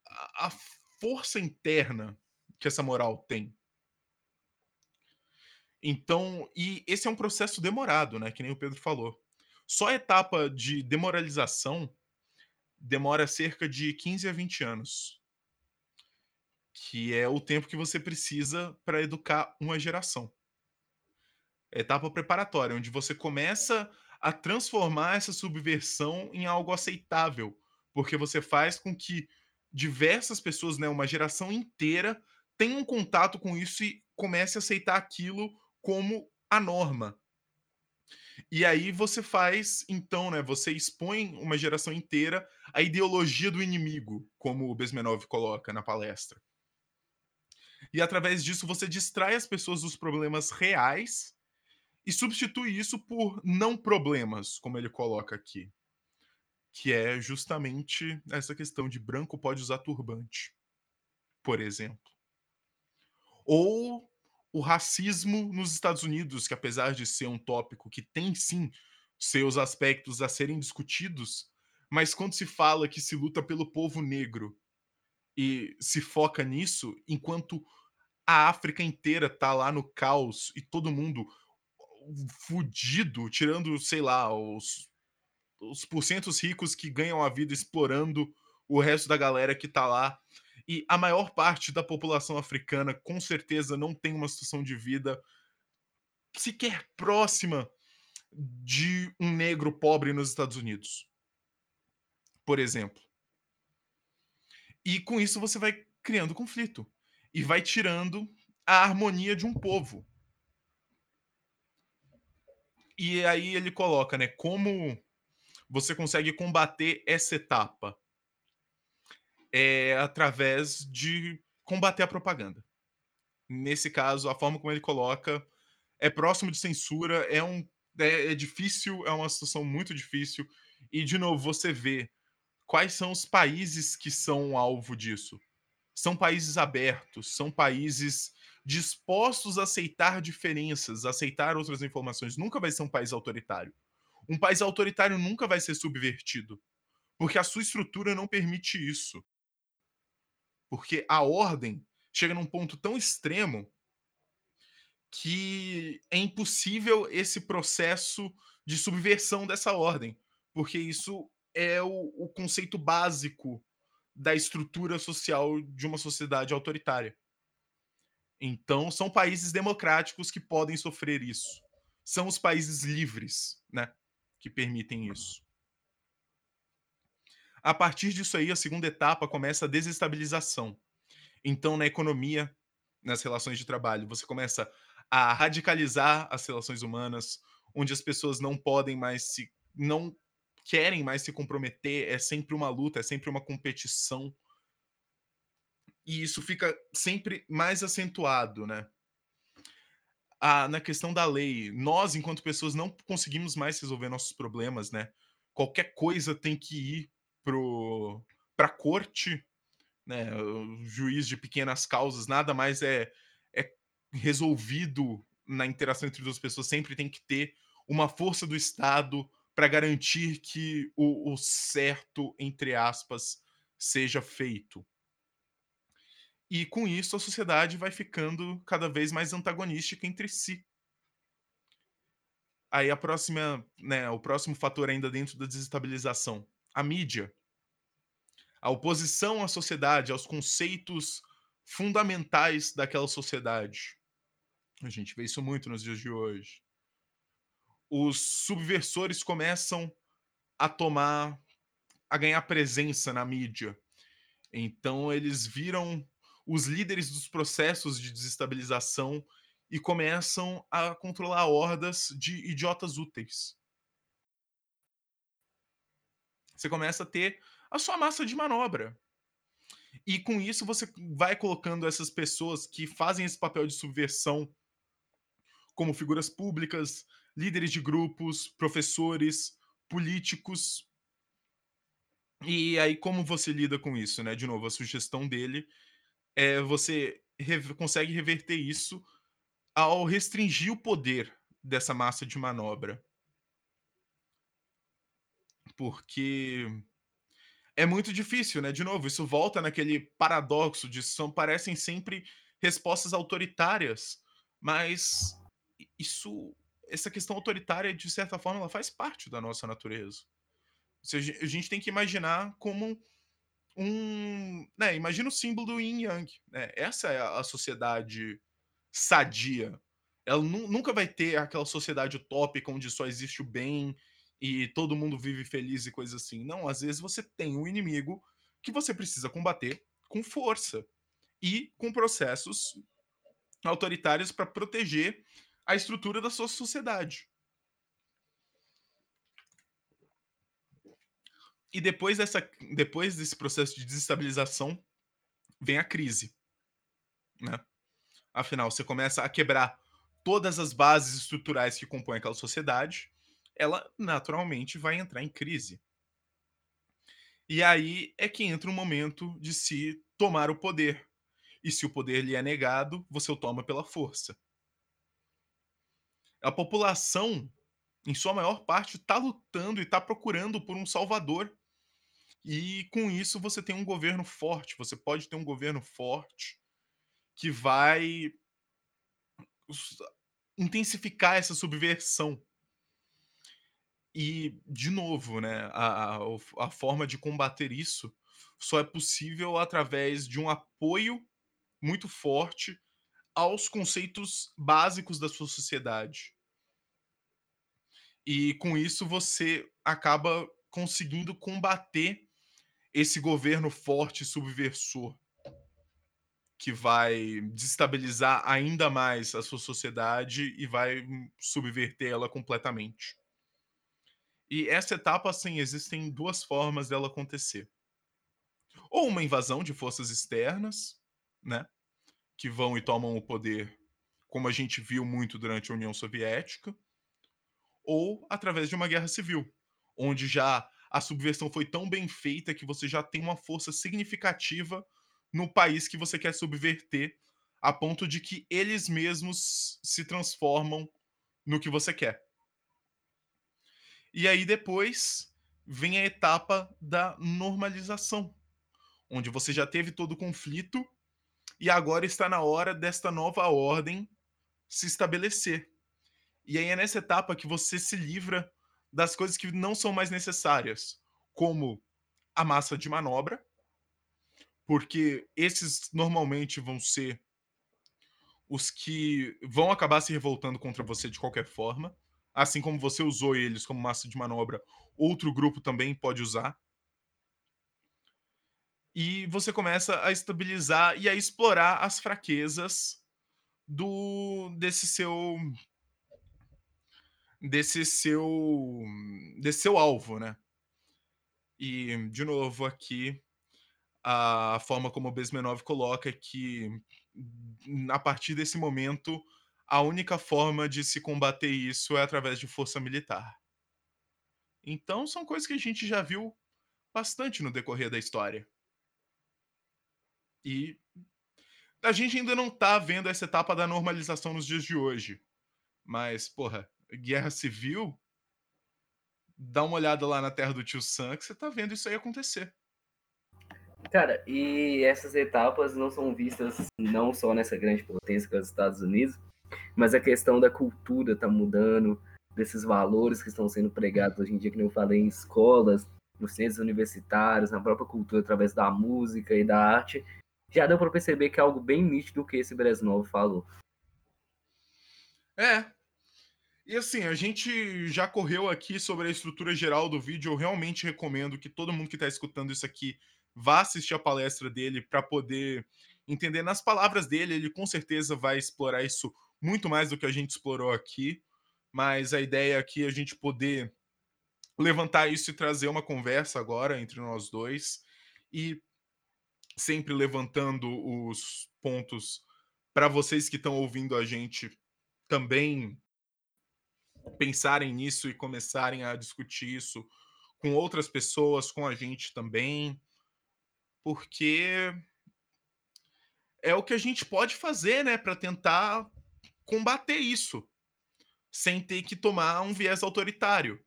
[0.08, 0.52] a a
[1.00, 2.18] força interna
[2.60, 3.56] que essa moral tem.
[5.82, 9.20] Então e esse é um processo demorado, né, que nem o Pedro falou.
[9.66, 11.94] Só a etapa de demoralização
[12.80, 15.22] demora cerca de 15 a 20 anos.
[16.74, 20.32] Que é o tempo que você precisa para educar uma geração.
[21.72, 23.90] Etapa preparatória, onde você começa
[24.22, 27.58] a transformar essa subversão em algo aceitável,
[27.94, 29.28] porque você faz com que
[29.72, 32.22] diversas pessoas, né, uma geração inteira,
[32.58, 35.50] tenham contato com isso e comece a aceitar aquilo
[35.82, 37.20] como a norma.
[38.52, 44.30] E aí você faz, então, né, você expõe uma geração inteira à ideologia do inimigo,
[44.38, 46.42] como o Bezmenov coloca na palestra.
[47.94, 51.36] E através disso você distrai as pessoas dos problemas reais
[52.06, 55.72] e substitui isso por não problemas, como ele coloca aqui.
[56.74, 60.54] Que é justamente essa questão de branco pode usar turbante,
[61.42, 62.12] por exemplo.
[63.46, 64.10] Ou
[64.52, 68.72] o racismo nos Estados Unidos, que apesar de ser um tópico que tem sim
[69.20, 71.48] seus aspectos a serem discutidos,
[71.92, 74.58] mas quando se fala que se luta pelo povo negro
[75.36, 77.64] e se foca nisso, enquanto
[78.26, 81.26] a África inteira tá lá no caos e todo mundo
[82.42, 84.90] fudido, tirando, sei lá, os
[85.60, 88.32] os porcentos ricos que ganham a vida explorando
[88.68, 90.20] o resto da galera que tá lá.
[90.68, 95.22] E a maior parte da população africana com certeza não tem uma situação de vida
[96.36, 97.70] sequer próxima
[98.32, 101.10] de um negro pobre nos Estados Unidos.
[102.46, 103.02] Por exemplo.
[104.86, 106.90] E com isso você vai criando conflito
[107.34, 108.30] e vai tirando
[108.66, 110.06] a harmonia de um povo.
[112.98, 114.98] E aí ele coloca, né, como
[115.70, 117.98] você consegue combater essa etapa?
[119.60, 122.64] É através de combater a propaganda.
[123.50, 125.44] Nesse caso, a forma como ele coloca
[126.00, 127.68] é próximo de censura, é um
[128.00, 130.48] é, é difícil, é uma situação muito difícil.
[130.92, 132.08] E de novo, você vê
[132.68, 135.40] quais são os países que são alvo disso.
[135.96, 138.32] São países abertos, são países
[138.64, 142.38] dispostos a aceitar diferenças, aceitar outras informações.
[142.38, 143.74] Nunca vai ser um país autoritário.
[144.30, 146.62] Um país autoritário nunca vai ser subvertido,
[147.18, 149.24] porque a sua estrutura não permite isso.
[150.70, 153.72] Porque a ordem chega num ponto tão extremo
[155.12, 158.34] que é impossível esse processo
[158.66, 160.20] de subversão dessa ordem,
[160.54, 163.64] porque isso é o, o conceito básico
[164.14, 167.18] da estrutura social de uma sociedade autoritária.
[168.42, 171.62] Então, são países democráticos que podem sofrer isso.
[172.04, 173.92] São os países livres, né,
[174.40, 175.47] que permitem isso.
[177.68, 180.80] A partir disso aí, a segunda etapa começa a desestabilização.
[181.44, 182.50] Então, na economia,
[183.04, 184.72] nas relações de trabalho, você começa
[185.12, 187.42] a radicalizar as relações humanas,
[187.76, 190.16] onde as pessoas não podem mais se não
[190.64, 194.34] querem mais se comprometer, é sempre uma luta, é sempre uma competição
[196.06, 198.88] e isso fica sempre mais acentuado, né?
[200.70, 205.12] Na questão da lei, nós, enquanto pessoas, não conseguimos mais resolver nossos problemas, né?
[205.54, 207.17] Qualquer coisa tem que ir
[208.56, 209.46] para a corte,
[210.06, 210.34] né?
[210.36, 213.12] O juiz de pequenas causas, nada mais é,
[213.54, 213.72] é
[214.14, 217.54] resolvido na interação entre duas pessoas, sempre tem que ter
[217.88, 223.42] uma força do Estado para garantir que o, o certo, entre aspas,
[223.78, 224.86] seja feito.
[226.50, 230.66] E com isso a sociedade vai ficando cada vez mais antagonística entre si.
[232.72, 237.34] Aí a próxima, né, o próximo fator ainda dentro da desestabilização, a mídia.
[238.68, 241.22] A oposição à sociedade, aos conceitos
[241.64, 243.98] fundamentais daquela sociedade.
[244.84, 246.62] A gente vê isso muito nos dias de hoje.
[247.90, 249.90] Os subversores começam
[250.60, 251.42] a tomar,
[252.10, 253.80] a ganhar presença na mídia.
[254.52, 256.06] Então eles viram
[256.46, 259.26] os líderes dos processos de desestabilização
[259.72, 263.58] e começam a controlar hordas de idiotas úteis.
[266.54, 267.40] Você começa a ter
[267.70, 268.98] a sua massa de manobra.
[270.06, 274.54] E com isso você vai colocando essas pessoas que fazem esse papel de subversão
[275.76, 277.06] como figuras públicas,
[277.36, 279.60] líderes de grupos, professores,
[279.90, 280.90] políticos.
[282.46, 284.36] E aí como você lida com isso, né?
[284.36, 285.68] De novo, a sugestão dele
[286.36, 287.22] é, você
[287.78, 289.04] consegue reverter isso
[289.76, 291.32] ao restringir o poder
[291.64, 293.04] dessa massa de manobra.
[295.76, 296.66] Porque
[297.78, 302.26] é muito difícil, né, de novo, isso volta naquele paradoxo de são parecem sempre
[302.60, 304.20] respostas autoritárias,
[304.60, 305.38] mas
[306.00, 306.56] isso
[306.90, 310.24] essa questão autoritária, de certa forma, ela faz parte da nossa natureza.
[311.04, 313.00] Se a gen a gente tem que imaginar como
[313.78, 318.42] um né, imagina o símbolo do Yin Yang, né, essa é a sociedade
[318.92, 319.80] sadia.
[320.26, 323.96] Ela nun nunca vai ter aquela sociedade utópica onde só existe o bem
[324.42, 326.44] e todo mundo vive feliz e coisa assim.
[326.44, 328.24] Não, às vezes você tem um inimigo
[328.62, 330.86] que você precisa combater com força
[331.42, 332.78] e com processos
[333.64, 335.26] autoritários pra proteger
[335.66, 337.30] a estrutura da sua sociedade.
[341.74, 344.82] E depois dessa depois desse processo de desestabilização,
[345.60, 346.34] vem a crise,
[347.42, 347.60] né.
[348.34, 349.80] Afinal, você começa a quebrar
[350.24, 353.12] todas as bases estruturais que compõem aquela sociedade,
[353.60, 355.80] ela naturalmente vai entrar em crise.
[357.50, 361.08] E aí é que entra o momento de se tomar o poder.
[361.64, 364.38] E se o poder lhe é negado, você o toma pela força.
[366.42, 367.52] A população,
[368.06, 371.56] em sua maior parte, tá lutando e tá procurando por um salvador.
[372.44, 376.60] E com isso você tem um governo forte, você pode ter um governo forte,
[377.36, 378.32] que vai
[380.58, 382.42] intensificar essa subversão.
[384.20, 386.18] E, de novo, né, a
[386.58, 388.12] a forma de combater isso
[388.60, 391.24] só é possível através de um apoio
[391.80, 392.82] muito forte
[393.36, 396.34] aos conceitos básicos da sua sociedade.
[398.26, 402.28] E com isso você acaba conseguindo combater
[402.92, 405.16] esse governo forte subversor.
[406.58, 411.06] Que vai desestabilizar ainda mais a sua sociedade e vai
[411.40, 413.16] subverter ela completamente.
[414.50, 417.70] E essa etapa, assim, existem 2 formas dela acontecer.
[418.92, 421.02] Ou uma invasão de forças externas,
[421.44, 421.66] né,
[422.38, 423.78] que vão e tomam o poder,
[424.28, 426.76] como a gente viu muito durante a União Soviética,
[427.84, 429.46] ou através de uma guerra civil,
[429.98, 434.86] onde já a subversão foi tão bem feita que você já tem uma força significativa
[435.34, 437.18] no país que você quer subverter,
[437.62, 440.88] a ponto de que eles mesmos se transformam
[441.46, 442.27] no que você quer.
[444.18, 445.32] E aí depois
[445.64, 448.34] vem a etapa da normalização,
[449.12, 450.84] onde você já teve todo o conflito
[451.60, 454.10] e agora está na hora desta nova ordem
[454.68, 455.70] se estabelecer.
[456.44, 458.52] E aí é nessa etapa que você se livra
[458.92, 461.00] das coisas que não são mais necessárias,
[461.36, 461.80] como
[462.34, 463.40] a massa de manobra,
[464.66, 467.22] porque esses normalmente vão ser
[468.50, 471.96] os que vão acabar se revoltando contra você de qualquer forma,
[472.38, 474.62] assim como você usou eles como massa de manobra,
[474.98, 476.58] outro grupo também pode usar.
[478.96, 483.02] E você começa a estabilizar e a explorar as fraquezas
[483.68, 485.38] do desse seu
[487.42, 488.82] desse seu
[489.40, 490.36] desse seu alvo, né.
[491.60, 493.20] E, de novo aqui,
[494.04, 496.70] a forma como o Bezmenov coloca é que,
[497.90, 499.24] a partir desse momento,
[499.68, 503.38] a única forma de se combater isso é através de força militar.
[504.64, 506.36] Então são coisas que a gente já viu
[506.94, 508.48] bastante no decorrer da história.
[510.44, 510.80] E
[511.84, 515.22] a gente ainda não tá vendo essa etapa da normalização nos dias de hoje,
[515.84, 518.00] mas, porra, guerra civil
[519.38, 521.96] dá uma olhada lá na terra do Tio Sam que você tá vendo isso aí
[521.96, 522.54] acontecer.
[523.92, 528.50] Cara, e essas etapas não são vistas não só nessa grande potência que é os
[528.50, 529.18] Estados Unidos,
[529.76, 532.02] mas a questão da cultura tá mudando,
[532.36, 535.88] desses valores que estão sendo pregados hoje em dia, que eu falei, em escolas,
[536.20, 540.06] nos centros universitários, na própria cultura, através da música e da arte,
[540.52, 543.46] já deu pra perceber que é algo bem nítido que esse Brezhnov falou.
[545.38, 545.66] É.
[546.66, 550.86] E assim, a gente já correu aqui sobre a estrutura geral do vídeo, eu realmente
[550.86, 552.98] recomendo que todo mundo que tá escutando isso aqui
[553.34, 555.66] vá assistir a palestra dele pra poder
[556.08, 560.12] entender nas palavras dele, ele com certeza vai explorar isso muito mais do que a
[560.12, 561.24] gente explorou aqui,
[561.72, 563.74] mas a ideia aqui é a gente poder
[564.58, 567.82] levantar isso e trazer uma conversa agora entre nós 2,
[568.34, 568.62] e
[569.58, 570.68] sempre levantando
[571.08, 572.26] os pontos
[572.74, 574.50] pra vocês que estão ouvindo a gente
[575.08, 575.80] também
[577.18, 579.88] pensarem nisso e começarem a discutir isso
[580.40, 582.80] com outras pessoas, com a gente também.
[583.84, 584.74] Porque
[586.44, 588.90] é o que a gente pode fazer, né, pra tentar
[589.48, 590.48] combater isso,
[591.32, 593.60] sem ter que tomar um viés autoritário.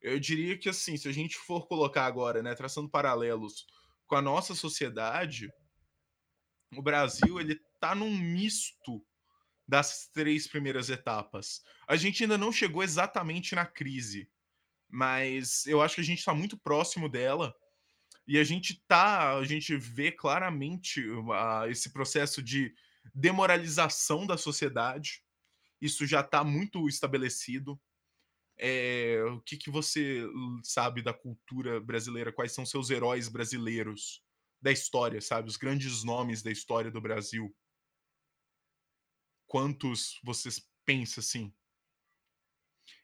[0.00, 3.66] Eu diria que, assim, se a gente for colocar agora, né, traçando paralelos
[4.06, 5.48] com a nossa sociedade,
[6.74, 9.06] o Brasil ele tá num misto
[9.66, 11.62] das 3 primeiras etapas.
[11.86, 14.30] A gente ainda não chegou exatamente na crise,
[14.88, 17.54] mas eu acho que a gente tá muito próximo dela,
[18.26, 22.74] e a gente tá a gente vê claramente a esse processo de
[23.12, 25.24] demoralização da sociedade,
[25.80, 27.80] isso já tá muito estabelecido.
[28.56, 30.22] Eh, o que que você
[30.62, 32.32] sabe da cultura brasileira?
[32.32, 34.22] Quais são seus heróis brasileiros
[34.62, 37.54] da história, sabe, os grandes nomes da história do Brasil?
[39.46, 41.52] Quantos vocês pensa assim?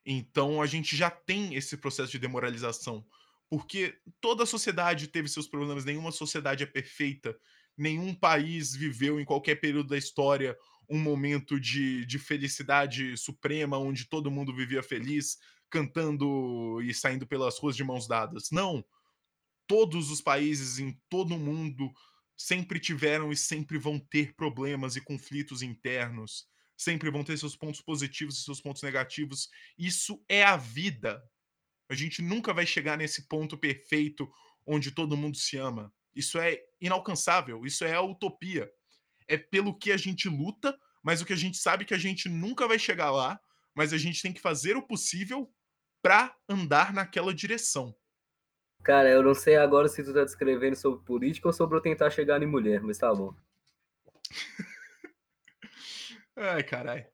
[0.04, 3.06] Então a gente já tem esse processo de demoralização,
[3.48, 7.38] porque toda sociedade teve seus problemas, nenhuma sociedade é perfeita,
[7.76, 10.56] nenhum país viveu em qualquer período da história
[10.88, 15.38] um momento de de felicidade suprema, onde todo mundo vivia feliz,
[15.70, 18.50] cantando e saindo pelas ruas de mãos dadas.
[18.50, 18.84] Não,
[19.66, 21.92] todos os países em todo o mundo
[22.36, 27.80] sempre tiveram e sempre vão ter problemas e conflitos internos, sempre vão ter seus pontos
[27.80, 29.48] positivos e seus pontos negativos.
[29.78, 31.22] Isso é a vida.
[31.88, 34.28] A gente nunca vai chegar nesse ponto perfeito
[34.66, 35.92] onde todo mundo se ama.
[36.14, 38.70] Isso é inalcançável, isso é a utopia.
[39.28, 42.28] É pelo que a gente luta, mas o que a gente sabe que a gente
[42.28, 43.40] nunca vai chegar lá,
[43.74, 45.50] mas a gente tem que fazer o possível
[46.02, 47.94] pra andar naquela direção.
[48.82, 52.10] Cara, eu não sei agora se tu tá descrevendo sobre política ou sobre eu tentar
[52.10, 53.34] chegar em mulher, mas tá bom.
[56.34, 57.06] Ai, carai.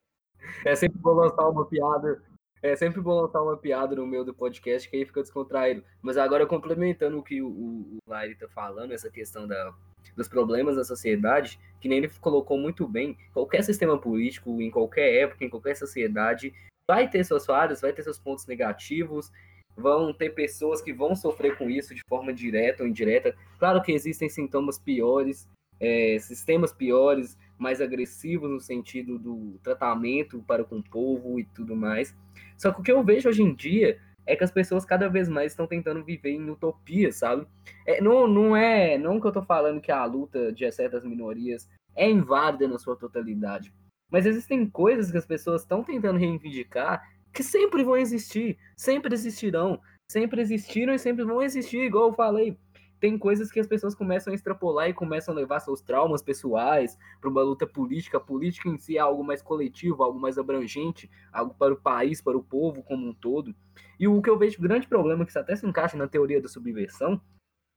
[0.64, 2.22] É sempre bom lançar uma piada
[2.62, 5.84] é sempre bom lançar uma piada no meio do podcast que aí fica descontraído.
[6.02, 9.74] Mas agora complementando o que o o o Lairy tá falando, essa questão da
[10.16, 15.14] dos problemas da sociedade, que nem ele colocou muito bem, qualquer sistema político, em qualquer
[15.14, 16.54] época, em qualquer sociedade,
[16.88, 19.32] vai ter suas falhas, vai ter seus pontos negativos,
[19.76, 23.36] vão ter pessoas que vão sofrer com isso de forma direta ou indireta.
[23.58, 25.48] Claro que existem sintomas piores,
[25.80, 31.74] eh, sistemas piores, mais agressivos no sentido do tratamento para com o povo e tudo
[31.74, 32.14] mais.
[32.56, 35.28] Só que o que eu vejo hoje em dia é que as pessoas cada vez
[35.28, 37.46] mais estão tentando viver em utopia, sabe?
[37.86, 41.68] Eh, não não é não que eu tô falando que a luta de certas minorias
[41.94, 43.72] é inválida na sua totalidade,
[44.10, 47.02] mas existem coisas que as pessoas estão tentando reivindicar
[47.32, 49.78] que sempre vão existir, sempre existirão,
[50.10, 52.58] sempre existiram e sempre vão existir, igual eu falei.
[52.98, 56.96] Tem coisas que as pessoas começam a extrapolar e começam a levar seus traumas pessoais
[57.20, 58.16] pra uma luta política.
[58.16, 62.22] A política em si é algo mais coletivo, algo mais abrangente, algo para o país,
[62.22, 63.54] para o povo como um todo.
[63.98, 66.48] E o que eu vejo grande problema, que isso até se encaixa na teoria da
[66.48, 67.20] subversão,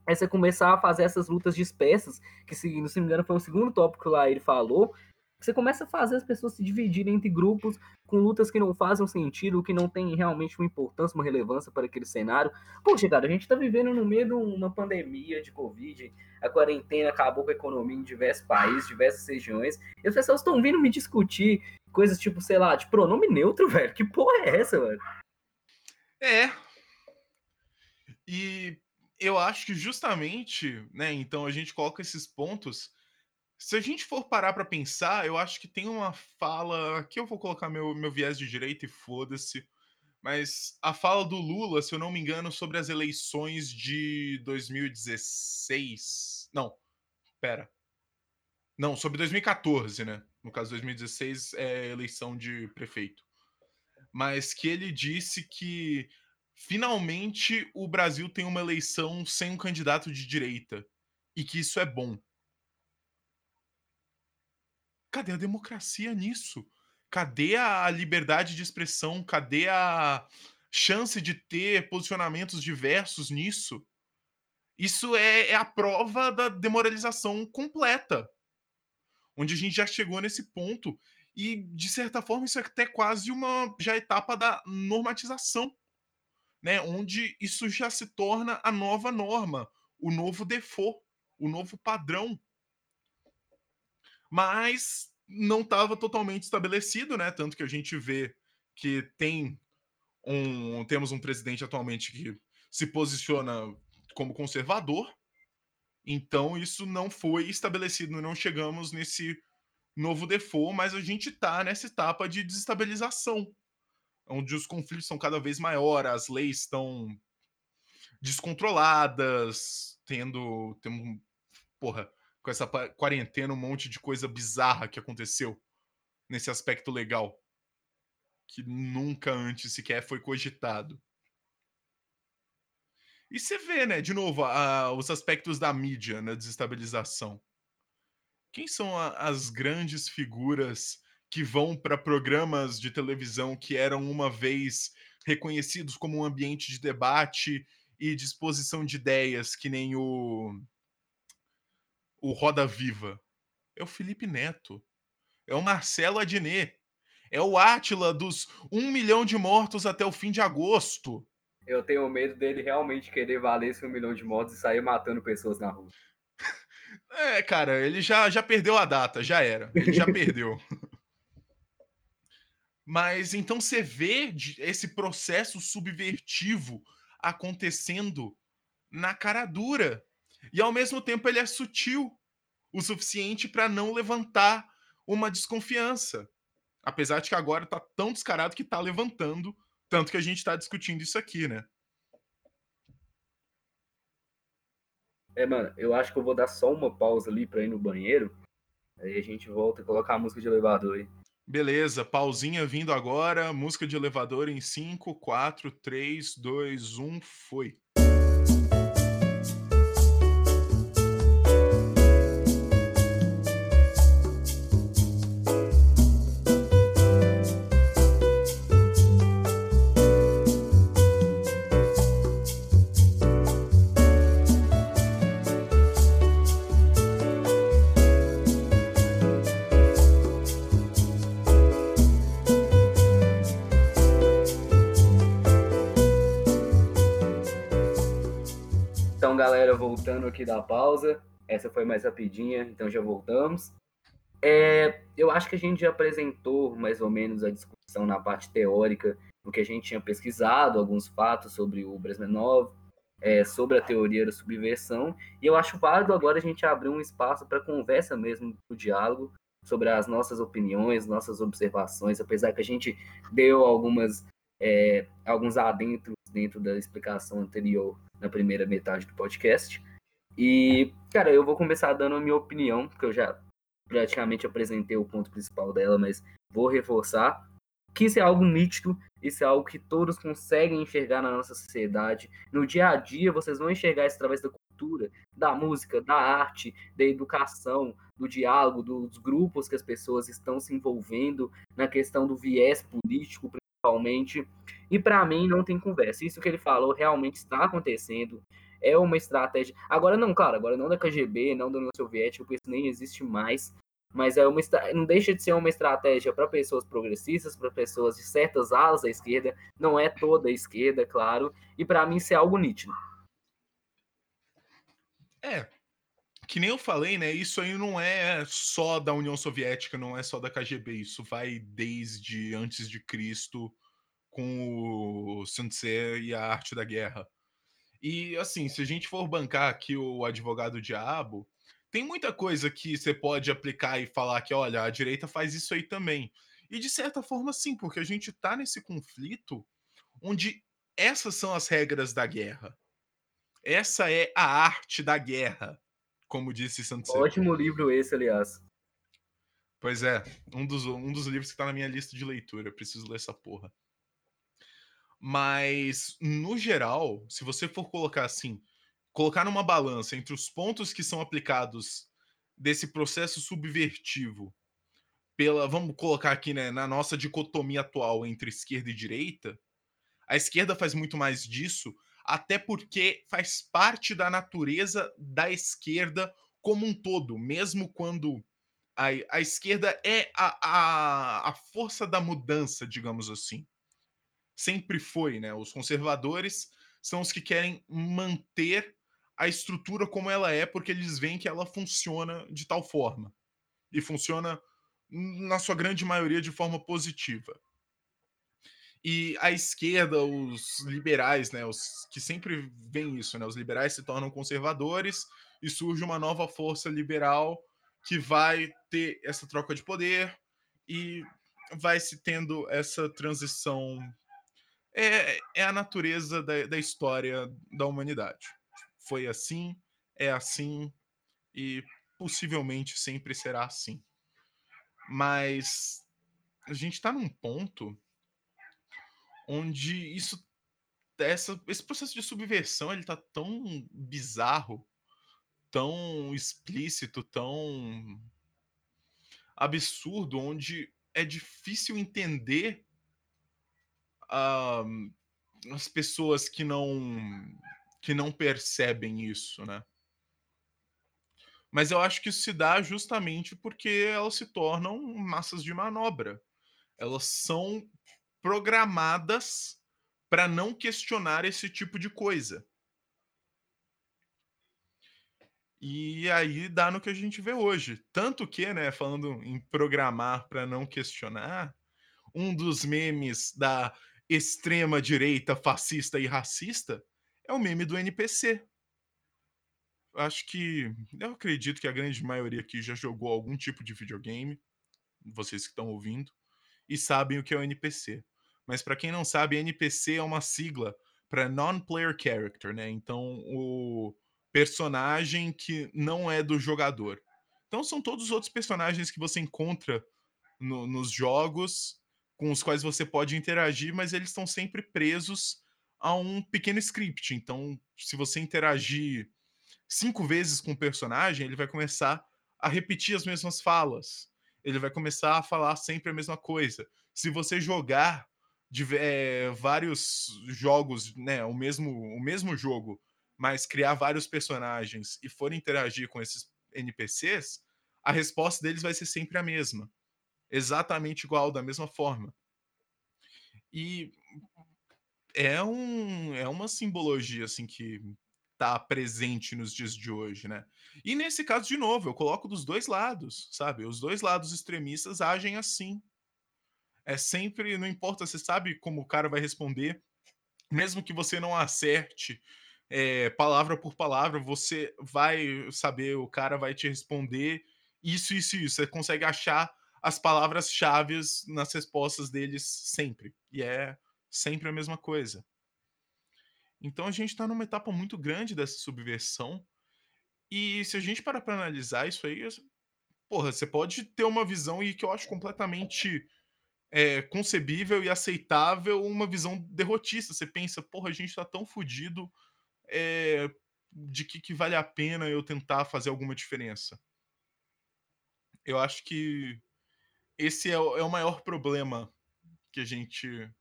[0.07, 3.39] é você começar a fazer essas lutas dispersas, que se não me engano foi o
[3.39, 4.93] segundo tópico lá ele falou,
[5.39, 9.07] você começa a fazer as pessoas se dividirem entre grupos com lutas que não fazem
[9.07, 12.51] sentido, que não têm realmente uma importância, uma relevância para aquele cenário.
[12.83, 17.09] Poxa, cara, a gente tá vivendo no meio de uma pandemia de Covid, a quarentena
[17.09, 20.89] acabou com a economia em diversos países, diversas regiões, e as pessoas estão vindo me
[20.89, 21.61] discutir
[21.91, 23.93] coisas tipo, sei lá, de pronome neutro, velho.
[23.93, 24.99] Que porra é essa, velho?
[26.21, 26.51] É.
[28.27, 28.77] E
[29.17, 32.91] eu acho que justamente, né, então a gente coloca esses pontos
[33.59, 37.27] se a gente for parar pra pensar, eu acho que tem uma fala aqui eu
[37.27, 39.67] vou colocar meu meu viés de direita e foda-se,
[40.21, 46.49] mas a fala do Lula, se eu não me engano, sobre as eleições de 2016
[46.53, 46.73] não,
[47.25, 47.69] espera.
[48.77, 53.23] Não, sobre 2014, né, no caso 2016 é eleição de prefeito.
[54.11, 56.09] Mas que ele disse que
[56.55, 60.85] finalmente o Brasil tem uma eleição sem um candidato de direita,
[61.35, 62.17] e que isso é bom.
[65.11, 66.65] Cadê a democracia nisso?
[67.09, 69.23] Cadê a liberdade de expressão?
[69.23, 70.27] Cadê a
[70.71, 73.85] chance de ter posicionamentos diversos nisso?
[74.77, 78.29] Isso é é a prova da demoralização completa.
[79.35, 80.99] Onde a gente já chegou nesse ponto
[81.35, 85.73] e, de certa forma, isso é até quase uma já etapa da normatização,
[86.61, 90.99] né, onde isso já se torna a nova norma, o novo default,
[91.37, 92.39] o novo padrão.
[94.29, 98.35] Mas não estava totalmente estabelecido, né, tanto que a gente vê
[98.75, 99.59] que tem
[100.25, 102.37] um temos um presidente atualmente que
[102.71, 103.51] se posiciona
[104.15, 105.11] como conservador,
[106.05, 109.37] então isso não foi estabelecido, não chegamos nesse
[109.95, 113.53] novo default, mas a gente tá nessa etapa de desestabilização,
[114.27, 117.07] onde os conflitos são cada vez maior, as leis estão
[118.21, 121.21] descontroladas, tendo temo
[121.79, 122.11] porra,
[122.41, 125.61] com essa quarentena, um monte de coisa bizarra que aconteceu,
[126.27, 127.41] nesse aspecto legal.
[128.47, 130.99] Que nunca antes sequer foi cogitado.
[133.31, 137.39] E você vê, né, de novo, a os aspectos da mídia na desestabilização.
[138.51, 144.31] Quem são a as grandes figuras que vão para programas de televisão que eram uma
[144.31, 144.91] vez
[145.25, 147.65] reconhecidos como um ambiente de debate
[147.99, 150.59] e de exposição de ideias, que nem o
[152.21, 153.19] o Roda Viva?
[153.75, 154.83] É o Felipe Neto,
[155.47, 156.75] é o Marcelo Adnet,
[157.31, 161.25] é o Átila dos 1.000.000 de mortos até o fim de agosto.
[161.65, 165.59] Eu tenho medo dele realmente querer valer esse 1.000.000 de mortos e sair matando pessoas
[165.59, 165.89] na rua.
[167.11, 170.57] É, cara, ele já já perdeu a data, já era, ele já perdeu.
[172.85, 176.81] Mas então você vê esse processo subvertivo
[177.19, 178.35] acontecendo
[178.91, 180.03] na cara dura.
[180.53, 182.11] E ao mesmo tempo ele é sutil
[182.71, 184.67] o suficiente para não levantar
[185.05, 186.29] uma desconfiança.
[186.83, 189.55] Apesar de que agora tá tão descarado que tá levantando,
[189.89, 191.65] tanto que a gente tá discutindo isso aqui, né?
[195.35, 197.79] É, mano, eu acho que eu vou dar só uma pausa ali pra ir no
[197.79, 198.35] banheiro.
[198.99, 201.07] Aí a gente volta e colocar a música de elevador aí.
[201.47, 207.79] Beleza, pausinha vindo agora, música de elevador em 5, 4, 3, 2, 1, foi.
[240.09, 243.71] Voltando aqui da pausa, essa foi mais rapidinha, então já voltamos.
[244.41, 248.49] É, eu acho que a gente já apresentou mais ou menos a discussão na parte
[248.51, 252.69] teórica do que a gente tinha pesquisado, alguns fatos sobre o Brezhnev,
[253.21, 257.01] é, sobre a teoria da subversão, e eu acho válido agora a gente abrir um
[257.01, 259.31] espaço para conversa mesmo, o diálogo,
[259.63, 262.97] sobre as nossas opiniões, nossas observações, apesar que a gente
[263.31, 264.25] deu algumas
[264.61, 269.81] é, alguns adentros dentro da explicação anterior na primeira metade do podcast.
[270.41, 273.37] E, cara, eu vou começar dando a minha opinião, porque eu já
[273.89, 277.45] praticamente apresentei o ponto principal dela, mas vou reforçar
[277.93, 282.29] que isso é algo nítido, isso é algo que todos conseguem enxergar na nossa sociedade.
[282.53, 286.73] No dia a dia, vocês vão enxergar isso através da cultura, da música, da arte,
[286.95, 292.37] da educação, do diálogo, dos grupos que as pessoas estão se envolvendo, na questão do
[292.37, 294.47] viés político, principalmente.
[294.89, 296.23] E para mim não tem conversa.
[296.23, 298.41] Isso que ele falou realmente está acontecendo.
[298.81, 299.75] É uma estratégia.
[299.89, 303.23] Agora não, claro, agora não da KGB, não da União Soviética, porque isso nem existe
[303.23, 303.73] mais.
[304.13, 304.59] Mas é uma
[304.93, 309.09] não deixa de ser uma estratégia para pessoas progressistas, para pessoas de certas alas da
[309.09, 311.53] esquerda, não é toda a esquerda, claro.
[311.77, 312.93] E para mim isso é algo nítido.
[315.43, 315.69] É,
[316.49, 317.31] que nem eu falei, né?
[317.31, 320.93] Isso aí não é só da União Soviética, não é só da KGB.
[320.93, 323.71] Isso vai desde antes de Cristo
[324.31, 327.27] com o Sun Tse e a arte da guerra.
[328.01, 331.47] E assim, se a gente for bancar aqui o advogado diabo,
[331.91, 335.73] tem muita coisa que você pode aplicar e falar que, olha, a direita faz isso
[335.73, 336.31] aí também.
[336.69, 339.65] E de certa forma, sim, porque a gente tá nesse conflito
[340.21, 340.63] onde
[340.95, 342.77] essas são as regras da guerra.
[343.63, 345.81] Essa é a arte da guerra,
[346.27, 347.09] como disse Santos.
[347.11, 348.61] Ótimo livro esse, aliás.
[349.79, 350.23] Pois é,
[350.53, 352.71] um dos, um dos livros que tá na minha lista de leitura.
[352.71, 353.71] Preciso ler essa porra.
[355.19, 358.61] Mas, no geral, se você for colocar assim,
[359.11, 362.07] colocar numa balança entre os pontos que são aplicados
[362.57, 364.55] desse processo subvertivo
[365.35, 369.59] pela, vamos colocar aqui, né, na nossa dicotomia atual entre esquerda e direita,
[370.27, 371.93] a esquerda faz muito mais disso,
[372.23, 378.43] até porque faz parte da natureza da esquerda como um todo, mesmo quando
[378.95, 383.65] a, a esquerda é a, a, a força da mudança, digamos assim
[384.59, 385.53] sempre foi, né?
[385.53, 386.69] Os conservadores
[387.01, 388.93] são os que querem manter
[389.37, 393.33] a estrutura como ela é, porque eles veem que ela funciona de tal forma.
[393.89, 394.61] E funciona,
[395.09, 397.57] na sua grande maioria, de forma positiva.
[399.01, 404.03] E a esquerda, os liberais, né, os que sempre veem isso, né, os liberais se
[404.03, 405.25] tornam conservadores
[405.61, 407.57] e surge uma nova força liberal
[408.05, 410.37] que vai ter essa troca de poder
[410.85, 411.23] e
[411.77, 413.97] vai se tendo essa transição
[414.95, 418.47] é, é a natureza da, da história da humanidade.
[419.07, 419.79] Foi assim,
[420.17, 420.93] é assim
[421.53, 421.83] e
[422.17, 424.03] possivelmente sempre será assim.
[425.09, 426.05] Mas
[426.67, 427.97] a gente está num ponto
[429.47, 430.45] onde isso
[431.17, 434.87] essa esse processo de subversão, ele tá tão bizarro,
[435.71, 438.21] tão explícito, tão
[439.57, 442.85] absurdo, onde é difícil entender
[444.29, 444.83] ah,
[445.71, 447.17] as pessoas que não
[448.01, 449.83] que não percebem isso, né.
[451.71, 456.41] Mas eu acho que isso se dá justamente porque elas se tornam massas de manobra.
[456.97, 457.87] Elas são
[458.41, 459.77] programadas
[460.29, 462.65] para não questionar esse tipo de coisa.
[465.81, 468.03] E aí dá no que a gente vê hoje.
[468.11, 471.73] Tanto que, né, falando em programar para não questionar,
[472.35, 473.93] um dos memes da
[474.29, 477.03] extrema direita fascista e racista
[477.47, 478.63] é o meme do NPC.
[480.15, 484.59] Acho que eu acredito que a grande maioria aqui já jogou algum tipo de videogame,
[485.25, 486.31] vocês que estão ouvindo,
[486.87, 488.23] e sabem o que é o NPC.
[488.67, 490.95] Mas para quem não sabe, NPC é uma sigla
[491.29, 492.89] para non-player character, né?
[492.89, 494.15] Então, o
[494.51, 497.21] personagem que não é do jogador.
[497.67, 500.03] Então, são todos os outros personagens que você encontra
[500.59, 501.98] no, nos jogos
[502.39, 505.61] com os quais você pode interagir, mas eles estão sempre presos
[505.99, 507.35] a um pequeno script.
[507.35, 509.29] Então, se você interagir
[509.89, 512.25] cinco vezes com o personagem, ele vai começar
[512.57, 514.29] a repetir as mesmas falas.
[514.63, 516.87] Ele vai começar a falar sempre a mesma coisa.
[517.13, 518.25] Se você jogar
[518.71, 523.01] de, é, vários jogos, né, o mesmo, o mesmo jogo,
[523.37, 527.59] mas criar vários personagens e for interagir com esses NPCs,
[528.01, 529.91] a resposta deles vai ser sempre a mesma.
[530.51, 532.33] Exatamente igual, da mesma forma.
[533.71, 534.11] E
[535.35, 538.01] é, um, é uma simbologia assim que
[538.57, 540.65] tá presente nos dias de hoje, né?
[541.05, 543.85] E nesse caso, de novo, eu coloco dos dois lados, sabe?
[543.85, 546.01] Os dois lados extremistas agem assim.
[547.05, 550.03] É sempre, não importa, você sabe como o cara vai responder,
[550.71, 552.41] mesmo que você não acerte
[552.89, 557.63] é, palavra por palavra, você vai saber, o cara vai te responder
[558.03, 558.75] isso, isso, isso.
[558.75, 563.33] Você consegue achar as palavras-chave nas respostas deles sempre.
[563.51, 563.97] E é
[564.29, 565.45] sempre a mesma coisa.
[566.81, 569.65] Então a gente está numa etapa muito grande dessa subversão.
[570.49, 572.47] E se a gente parar para analisar isso aí,
[573.27, 576.27] porra, você pode ter uma visão e que eu acho completamente
[576.91, 580.33] é, concebível e aceitável, uma visão derrotista.
[580.33, 582.31] Você pensa, porra, a gente está tão fodido,
[582.89, 583.49] é,
[583.91, 586.99] de que, que vale a pena eu tentar fazer alguma diferença.
[588.65, 589.59] Eu acho que
[590.39, 592.09] esse é o, é o maior problema
[592.71, 593.51] que a gente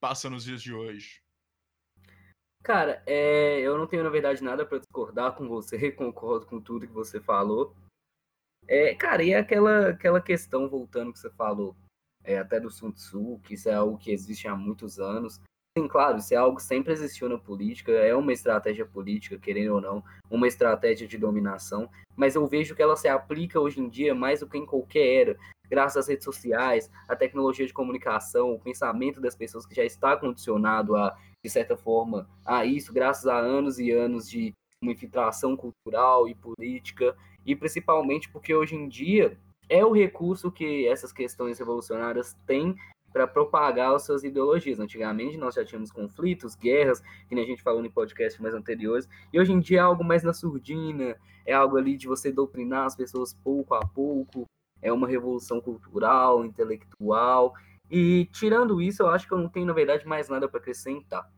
[0.00, 1.22] passa nos dias de hoje.
[2.62, 6.86] Cara, é, eu não tenho, na verdade, nada para discordar com você, concordo com tudo
[6.86, 7.76] que você falou.
[8.66, 11.76] É, cara, e é aquela, aquela questão, voltando que você falou,
[12.24, 15.40] é, até do Sun Tzu, que isso é algo que existe há muitos anos.
[15.76, 19.74] Sim, claro, isso é algo que sempre existiu na política, é uma estratégia política, querendo
[19.74, 23.88] ou não, uma estratégia de dominação, mas eu vejo que ela se aplica hoje em
[23.88, 25.38] dia mais do que em qualquer era,
[25.72, 30.14] graças às redes sociais, à tecnologia de comunicação, o pensamento das pessoas que já está
[30.18, 34.52] condicionado a de certa forma, a isso, graças a anos e anos de
[34.82, 37.16] uma infiltração cultural e política,
[37.46, 42.76] e principalmente porque hoje em dia é o recurso que essas questões revolucionárias têm
[43.10, 44.78] para propagar as suas ideologias.
[44.78, 49.08] Antigamente nós já tínhamos conflitos, guerras, que nem a gente falou em podcasts mais anteriores,
[49.32, 51.16] e hoje em dia é algo mais na surdina,
[51.46, 54.46] é algo ali de você doutrinar as pessoas pouco a pouco,
[54.82, 57.54] é uma revolução cultural, intelectual,
[57.94, 61.30] e tirando isso, eu acho que eu não tenho, na verdade, mais nada para acrescentar.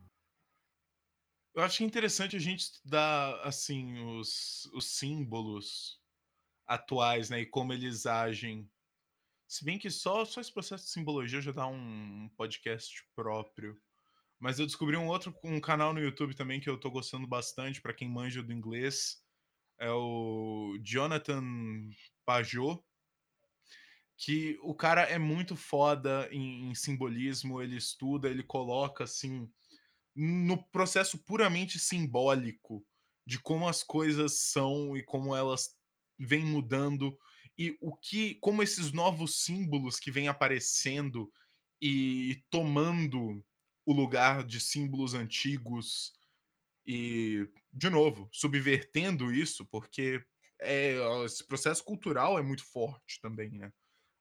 [1.53, 6.01] Eu acho interessante a gente estudar, assim, os, os símbolos
[6.65, 7.41] atuais, né?
[7.41, 8.71] E como eles agem.
[9.49, 13.77] Se bem que só, só esse processo de simbologia já dá um, podcast próprio.
[14.39, 17.83] Mas eu descobri um outro um canal no YouTube também que eu tô gostando bastante,
[17.83, 19.21] para quem manja do inglês.
[19.79, 21.43] É o Jonathan
[22.25, 22.81] Pajot
[24.17, 29.51] que o cara é muito foda em, em, simbolismo, ele estuda, ele coloca assim
[30.15, 32.87] no processo puramente simbólico
[33.27, 35.77] de como as coisas são e como elas
[36.19, 37.19] vêm mudando
[37.59, 41.33] e o que como esses novos símbolos que vêm aparecendo
[41.81, 43.45] e tomando
[43.85, 46.13] o lugar de símbolos antigos
[46.87, 50.25] e de novo subvertendo isso porque
[50.61, 53.73] é, esse processo cultural é muito forte também, né?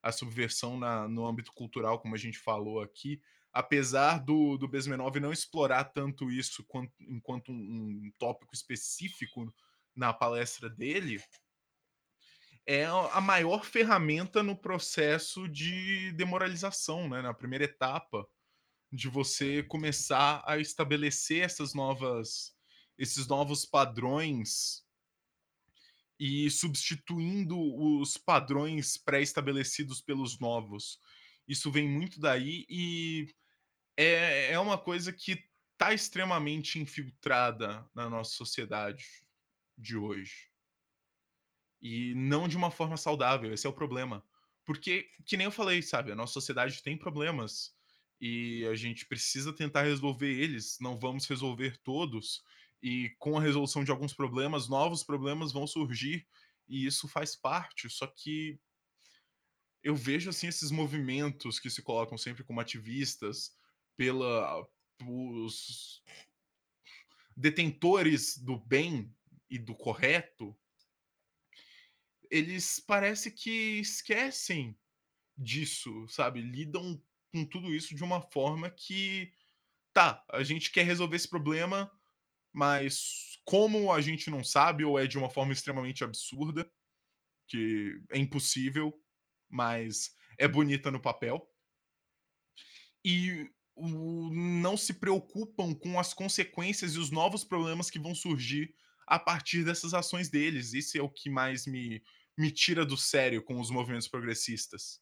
[0.04, 5.18] A subversão na, no âmbito cultural, como a gente falou aqui, apesar do, do Besmenov
[5.18, 9.50] não explorar tanto isso quanto, enquanto um, um tópico específico
[9.96, 11.22] na palestra dele,
[12.66, 18.28] é a maior ferramenta no processo de demoralização, né, na primeira etapa
[18.92, 22.54] de você começar a estabelecer essas novas
[22.96, 24.83] esses novos padrões
[26.18, 30.98] e substituindo os padrões pré-estabelecidos pelos novos.
[31.46, 33.34] Isso vem muito daí e
[33.96, 35.44] é é uma coisa que
[35.76, 39.04] tá extremamente infiltrada na nossa sociedade
[39.76, 40.50] de hoje.
[41.82, 44.24] E não de uma forma saudável, esse é o problema.
[44.64, 47.74] Porque, que nem eu falei, sabe, a nossa sociedade tem problemas
[48.20, 52.42] e a gente precisa tentar resolver eles, não vamos resolver todos.
[52.84, 56.28] E com a resolução de alguns problemas, novos problemas vão surgir
[56.68, 57.88] e isso faz parte.
[57.88, 58.60] Só que
[59.82, 63.56] eu vejo assim esses movimentos que se colocam sempre como ativistas
[63.96, 64.62] pela
[65.00, 66.02] os
[67.34, 69.10] detentores do bem
[69.48, 70.54] e do correto,
[72.30, 74.78] eles parece que esquecem
[75.38, 76.42] disso, sabe?
[76.42, 79.32] Lidam com tudo isso de uma forma que
[79.94, 81.90] tá, a gente quer resolver esse problema,
[82.54, 86.70] mas como a gente não sabe ou é de uma forma extremamente absurda,
[87.48, 88.94] que é impossível,
[89.50, 91.46] mas é bonita no papel.
[93.04, 98.72] E o, não se preocupam com as consequências e os novos problemas que vão surgir
[99.06, 100.72] a partir dessas ações deles.
[100.72, 102.02] Isso é o que mais me,
[102.38, 105.00] me tira do sério com os movimentos progressistas.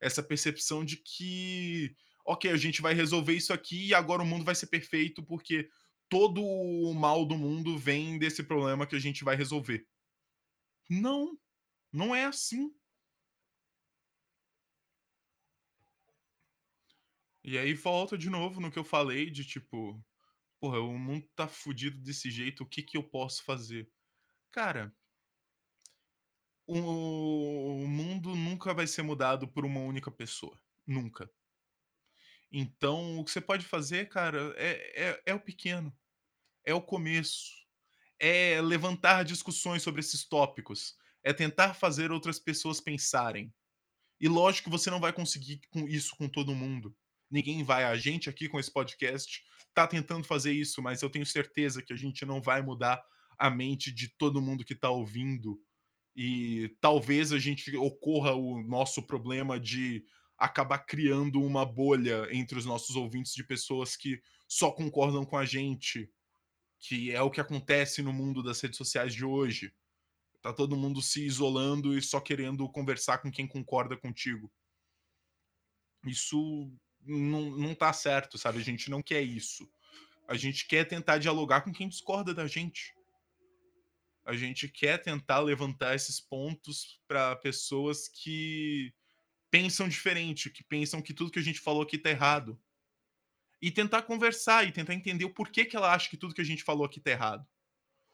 [0.00, 1.94] Essa percepção de que,
[2.24, 5.68] ok, a gente vai resolver isso aqui e agora o mundo vai ser perfeito porque
[6.08, 9.86] todo o mal do mundo vem desse problema que a gente vai resolver.
[10.88, 11.38] Não,
[11.92, 12.74] não é assim.
[17.42, 20.04] E aí volta de novo no que eu falei de tipo,
[20.60, 23.88] porra, o mundo tá fudido desse jeito, o que que eu posso fazer?
[24.50, 24.92] Cara,
[26.66, 30.58] o mundo nunca vai ser mudado por uma única pessoa.
[30.86, 31.30] Nunca.
[32.50, 35.94] Então, o que você pode fazer, cara, é, é, é o pequeno.
[36.64, 37.50] É o começo.
[38.18, 40.94] É levantar discussões sobre esses tópicos.
[41.22, 43.52] É tentar fazer outras pessoas pensarem.
[44.20, 46.96] E lógico que você não vai conseguir com isso com todo mundo.
[47.30, 47.84] Ninguém vai.
[47.84, 49.42] A gente aqui com esse podcast
[49.74, 53.02] tá tentando fazer isso, mas eu tenho certeza que a gente não vai mudar
[53.38, 55.60] a mente de todo mundo que tá ouvindo
[56.16, 60.02] e talvez a gente ocorra o nosso problema de
[60.38, 65.44] acabar criando uma bolha entre os nossos ouvintes de pessoas que só concordam com a
[65.44, 66.10] gente,
[66.78, 69.72] que é o que acontece no mundo das redes sociais de hoje.
[70.42, 74.52] Tá todo mundo se isolando e só querendo conversar com quem concorda contigo.
[76.04, 76.70] Isso
[77.02, 78.58] não, não tá certo, sabe?
[78.58, 79.68] A gente não quer isso.
[80.28, 82.96] A gente quer tentar dialogar com quem discorda da gente
[84.26, 88.92] a gente quer tentar levantar esses pontos para pessoas que
[89.56, 92.60] pensam diferente, que pensam que tudo que a gente falou aqui tá errado.
[93.62, 96.44] E tentar conversar e tentar entender o porquê que ela acha que tudo que a
[96.44, 97.46] gente falou aqui tá errado.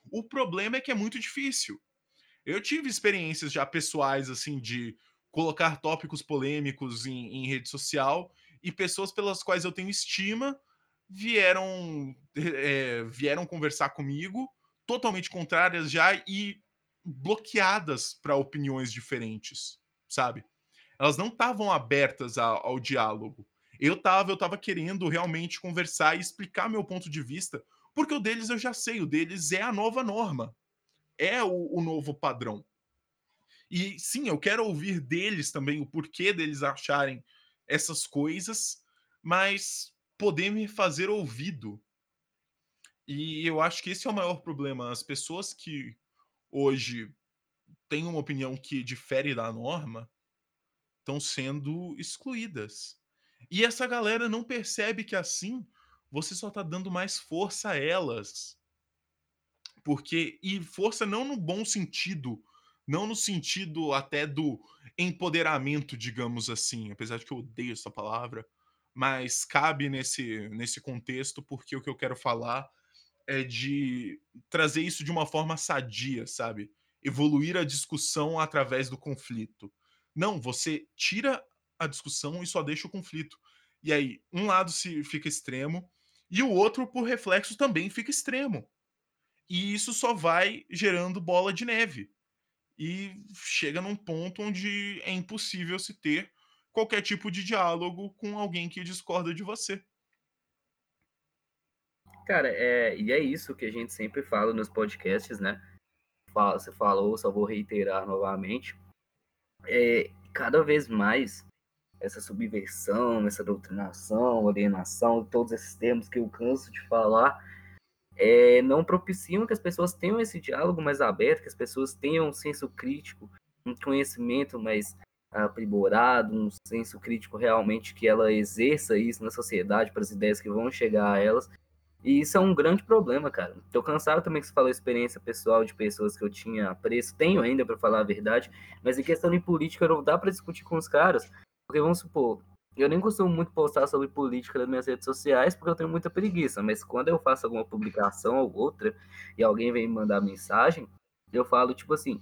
[0.08, 1.82] O problema é que é muito difícil.
[2.46, 4.96] Eu tive experiências já pessoais, assim, de
[5.32, 8.32] colocar tópicos polêmicos em, em rede social
[8.62, 10.56] e pessoas pelas quais eu tenho estima
[11.10, 14.48] vieram, é, vieram conversar comigo
[14.86, 16.62] totalmente contrárias já e
[17.04, 20.44] bloqueadas para opiniões diferentes, sabe?
[21.02, 23.44] Elas não estavam abertas ao, ao diálogo.
[23.80, 27.60] Eu tava, eu tava querendo realmente conversar e explicar meu ponto de vista,
[27.92, 30.54] porque o deles eu já sei, o deles é a nova norma,
[31.18, 32.64] é o, o novo padrão.
[33.68, 37.24] E sim, eu quero ouvir deles também o porquê deles acharem
[37.66, 38.84] essas coisas,
[39.20, 41.82] mas poder me fazer ouvido
[43.08, 44.92] e eu acho que esse é o maior problema.
[44.92, 45.96] As pessoas que
[46.48, 47.12] hoje
[47.88, 50.08] têm uma opinião que difere da norma
[51.02, 52.96] estão sendo excluídas.
[53.50, 55.66] E essa galera não percebe que assim
[56.10, 58.56] você só está dando mais força a elas.
[59.84, 62.42] Porque e força não no bom sentido,
[62.86, 64.60] não no sentido até do
[64.96, 68.46] empoderamento, digamos assim, apesar de que eu odeio essa palavra,
[68.94, 72.68] mas cabe nesse nesse contexto porque o que eu quero falar
[73.26, 74.20] é de
[74.50, 76.70] trazer isso de uma forma sadia, sabe?
[77.02, 79.72] Evoluir a discussão através do conflito.
[80.14, 81.42] Não, você tira
[81.78, 83.38] a discussão e só deixa o conflito.
[83.82, 85.90] E aí, um lado se fica extremo
[86.30, 88.66] e o outro, por reflexo, também fica extremo.
[89.50, 92.10] E isso só vai gerando bola de neve.
[92.78, 96.32] E chega num ponto onde é impossível se ter
[96.72, 99.84] qualquer tipo de diálogo com alguém que discorda de você.
[102.26, 105.60] Cara, é, e é isso que a gente sempre fala nos podcasts, né?
[106.32, 108.74] Fala, você falou, só vou reiterar novamente.
[109.66, 111.44] É, cada vez mais
[112.00, 117.38] essa subversão, essa doutrinação, alienação, todos esses termos que eu canso de falar,
[118.16, 122.28] é, não propiciam que as pessoas tenham esse diálogo mais aberto, que as pessoas tenham
[122.28, 123.30] um senso crítico,
[123.64, 124.96] um conhecimento mais
[125.30, 130.50] aprimorado, um senso crítico realmente que ela exerça isso na sociedade para as ideias que
[130.50, 131.48] vão chegar a elas.
[132.04, 133.56] E isso é um grande problema, cara.
[133.70, 137.40] Tô cansado também que você falou experiência pessoal de pessoas que eu tinha apreço, tenho
[137.40, 138.50] ainda para falar a verdade,
[138.82, 141.30] mas em questão de política não dá para discutir com os caras,
[141.66, 142.40] porque vamos supor,
[142.76, 146.08] eu nem costumo muito postar sobre política nas minhas redes sociais porque eu tenho muita
[146.08, 148.96] preguiça, mas quando eu faço alguma publicação ou outra
[149.36, 150.88] e alguém vem me mandar mensagem,
[151.32, 152.20] eu falo tipo assim: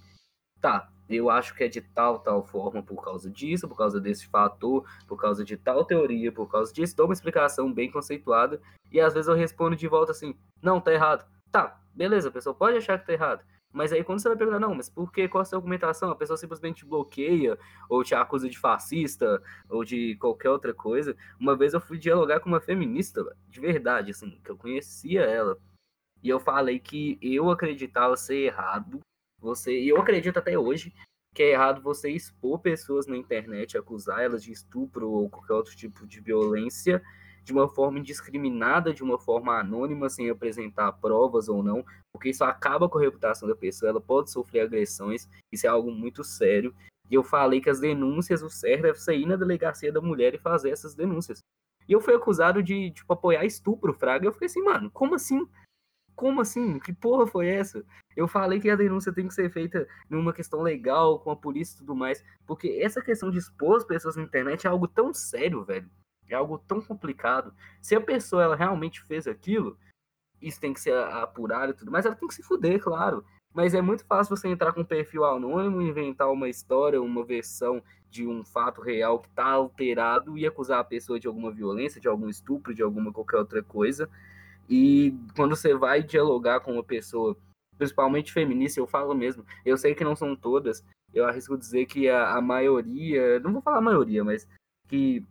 [0.59, 4.27] tá, eu acho que é de tal, tal forma por causa disso, por causa desse
[4.27, 8.61] fator, por causa de tal teoria, por causa disso, dou uma explicação bem conceituada,
[8.91, 11.25] e às vezes eu respondo de volta assim, não, tá errado.
[11.51, 13.43] Tá, beleza, a pessoa pode achar que tá errado.
[13.73, 15.27] Mas aí quando você vai perguntar, não, mas por que?
[15.27, 16.11] Qual a sua argumentação?
[16.11, 17.57] A pessoa simplesmente bloqueia,
[17.89, 21.15] ou te acusa de fascista, ou de qualquer outra coisa.
[21.39, 25.57] Uma vez eu fui dialogar com uma feminista, de verdade, assim, que eu conhecia ela.
[26.21, 28.99] E eu falei que eu acreditava ser errado
[29.41, 30.93] você, e eu acredito até hoje
[31.33, 35.75] que é errado você expor pessoas na internet, acusar elas de estupro ou qualquer outro
[35.75, 37.01] tipo de violência
[37.43, 42.43] de uma forma indiscriminada, de uma forma anônima, sem apresentar provas ou não, porque isso
[42.43, 46.75] acaba com a reputação da pessoa, ela pode sofrer agressões, isso é algo muito sério.
[47.09, 50.35] E eu falei que as denúncias, o certo é você ir na delegacia da mulher
[50.35, 51.39] e fazer essas denúncias.
[51.89, 54.25] E eu fui acusado de, tipo, apoiar estupro, Fraga.
[54.25, 55.45] Eu fiquei assim, mano, como assim?
[56.21, 56.77] Como assim?
[56.77, 57.83] Que porra foi essa?
[58.15, 61.73] Eu falei que a denúncia tem que ser feita numa questão legal, com a polícia
[61.73, 65.11] e tudo mais, porque essa questão de expor as pessoas na internet é algo tão
[65.15, 65.89] sério, velho.
[66.29, 67.51] É algo tão complicado.
[67.81, 69.75] Se a pessoa ela realmente fez aquilo,
[70.39, 73.25] isso tem que ser apurado e tudo mais, ela tem que se fuder, claro.
[73.51, 77.81] Mas é muito fácil você entrar com um perfil anônimo, inventar uma história, uma versão
[78.11, 82.07] de um fato real que está alterado e acusar a pessoa de alguma violência, de
[82.07, 84.07] algum estupro, de alguma qualquer outra coisa.
[84.71, 87.35] E quando você vai dialogar com uma pessoa,
[87.77, 90.81] principalmente feminista, eu falo mesmo, eu sei que não são todas,
[91.13, 94.47] eu arrisco dizer que a, a maioria, não vou falar a maioria, mas
[94.87, 95.25] que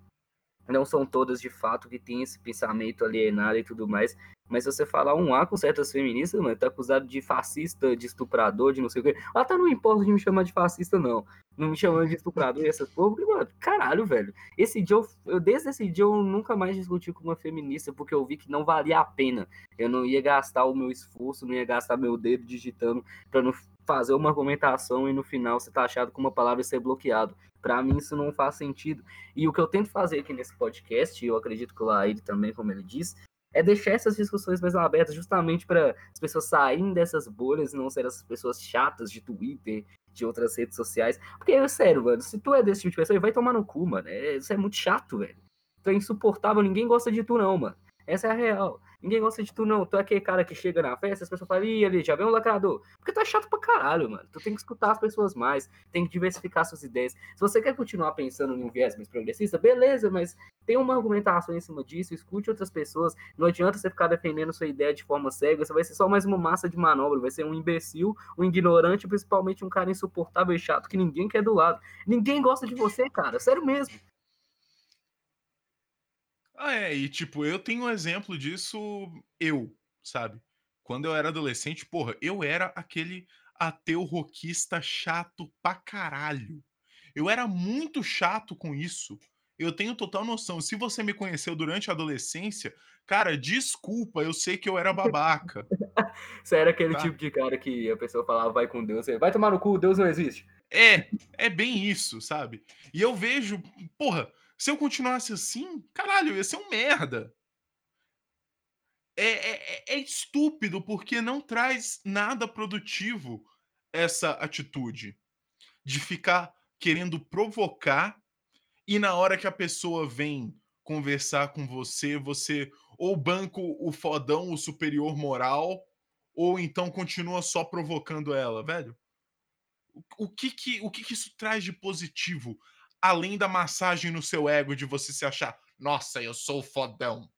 [0.68, 4.14] não são todas de fato que têm esse pensamento alienado e tudo mais.
[4.50, 8.06] Mas se você falar um A com certas feministas, mano, tá acusado de fascista, de
[8.06, 9.16] estuprador, de não sei o quê.
[9.32, 11.24] Ela tá não importa de me chamar de fascista, não.
[11.56, 14.34] Não me chamando de estuprador e essas porra, porque, mano, caralho, velho.
[14.58, 18.12] Esse dia, eu, eu, desde esse dia, eu nunca mais discuti com uma feminista, porque
[18.12, 19.48] eu vi que não valia a pena.
[19.78, 23.52] Eu não ia gastar o meu esforço, não ia gastar meu dedo digitando pra não
[23.86, 27.36] fazer uma argumentação e no final você tá achado com uma palavra ser bloqueado.
[27.60, 29.04] Para mim isso não faz sentido.
[29.36, 32.22] E o que eu tento fazer aqui nesse podcast, e eu acredito que o Laíde
[32.22, 33.14] também, como ele diz,
[33.52, 37.90] é deixar essas discussões mais abertas, justamente para as pessoas saírem dessas bolhas e não
[37.90, 41.18] serem essas pessoas chatas de Twitter, de outras redes sociais.
[41.38, 43.86] Porque, é sério, mano, se tu é desse tipo de pessoa, vai tomar no cu,
[43.86, 44.08] mano.
[44.08, 45.36] É, isso é muito chato, velho.
[45.82, 47.76] Tu é insuportável, ninguém gosta de tu, não, mano.
[48.06, 48.80] Essa é a real.
[49.02, 49.86] Ninguém gosta de tu, não.
[49.86, 52.26] Tu é aquele cara que chega na festa, as pessoas falam, ih, ali, já vem
[52.26, 52.82] um lacrador.
[52.98, 54.28] Porque tu é chato pra caralho, mano.
[54.30, 57.12] Tu tem que escutar as pessoas mais, tem que diversificar suas ideias.
[57.12, 60.36] Se você quer continuar pensando em um viés mais progressista, beleza, mas
[60.66, 63.14] tem uma argumentação em cima disso, escute outras pessoas.
[63.38, 66.24] Não adianta você ficar defendendo sua ideia de forma cega, você vai ser só mais
[66.24, 70.58] uma massa de manobra, vai ser um imbecil, um ignorante, principalmente um cara insuportável e
[70.58, 71.80] chato que ninguém quer do lado.
[72.06, 73.94] Ninguém gosta de você, cara, sério mesmo.
[76.62, 78.78] Ah, é, e tipo, eu tenho um exemplo disso,
[79.40, 79.74] eu,
[80.04, 80.38] sabe?
[80.84, 83.26] Quando eu era adolescente, porra, eu era aquele
[83.58, 86.62] ateu roquista chato pra caralho.
[87.14, 89.18] Eu era muito chato com isso.
[89.58, 90.60] Eu tenho total noção.
[90.60, 92.74] Se você me conheceu durante a adolescência,
[93.06, 95.66] cara, desculpa, eu sei que eu era babaca.
[96.44, 97.00] você era aquele tá?
[97.00, 99.96] tipo de cara que a pessoa falava, vai com Deus, vai tomar no cu, Deus
[99.96, 100.46] não existe.
[100.70, 101.08] É,
[101.38, 102.62] é bem isso, sabe?
[102.92, 103.62] E eu vejo,
[103.96, 104.30] porra,
[104.60, 107.34] se eu continuasse assim, caralho, ia ser um merda.
[109.16, 113.42] É, é, é, é estúpido porque não traz nada produtivo
[113.90, 115.18] essa atitude
[115.82, 118.22] de ficar querendo provocar
[118.86, 120.54] e na hora que a pessoa vem
[120.84, 125.82] conversar com você, você ou banco o fodão, o superior moral,
[126.34, 128.94] ou então continua só provocando ela, velho.
[129.94, 132.60] O, o que que o que que isso traz de positivo?
[133.02, 137.28] Além da massagem no seu ego de você se achar, nossa, eu sou fodão.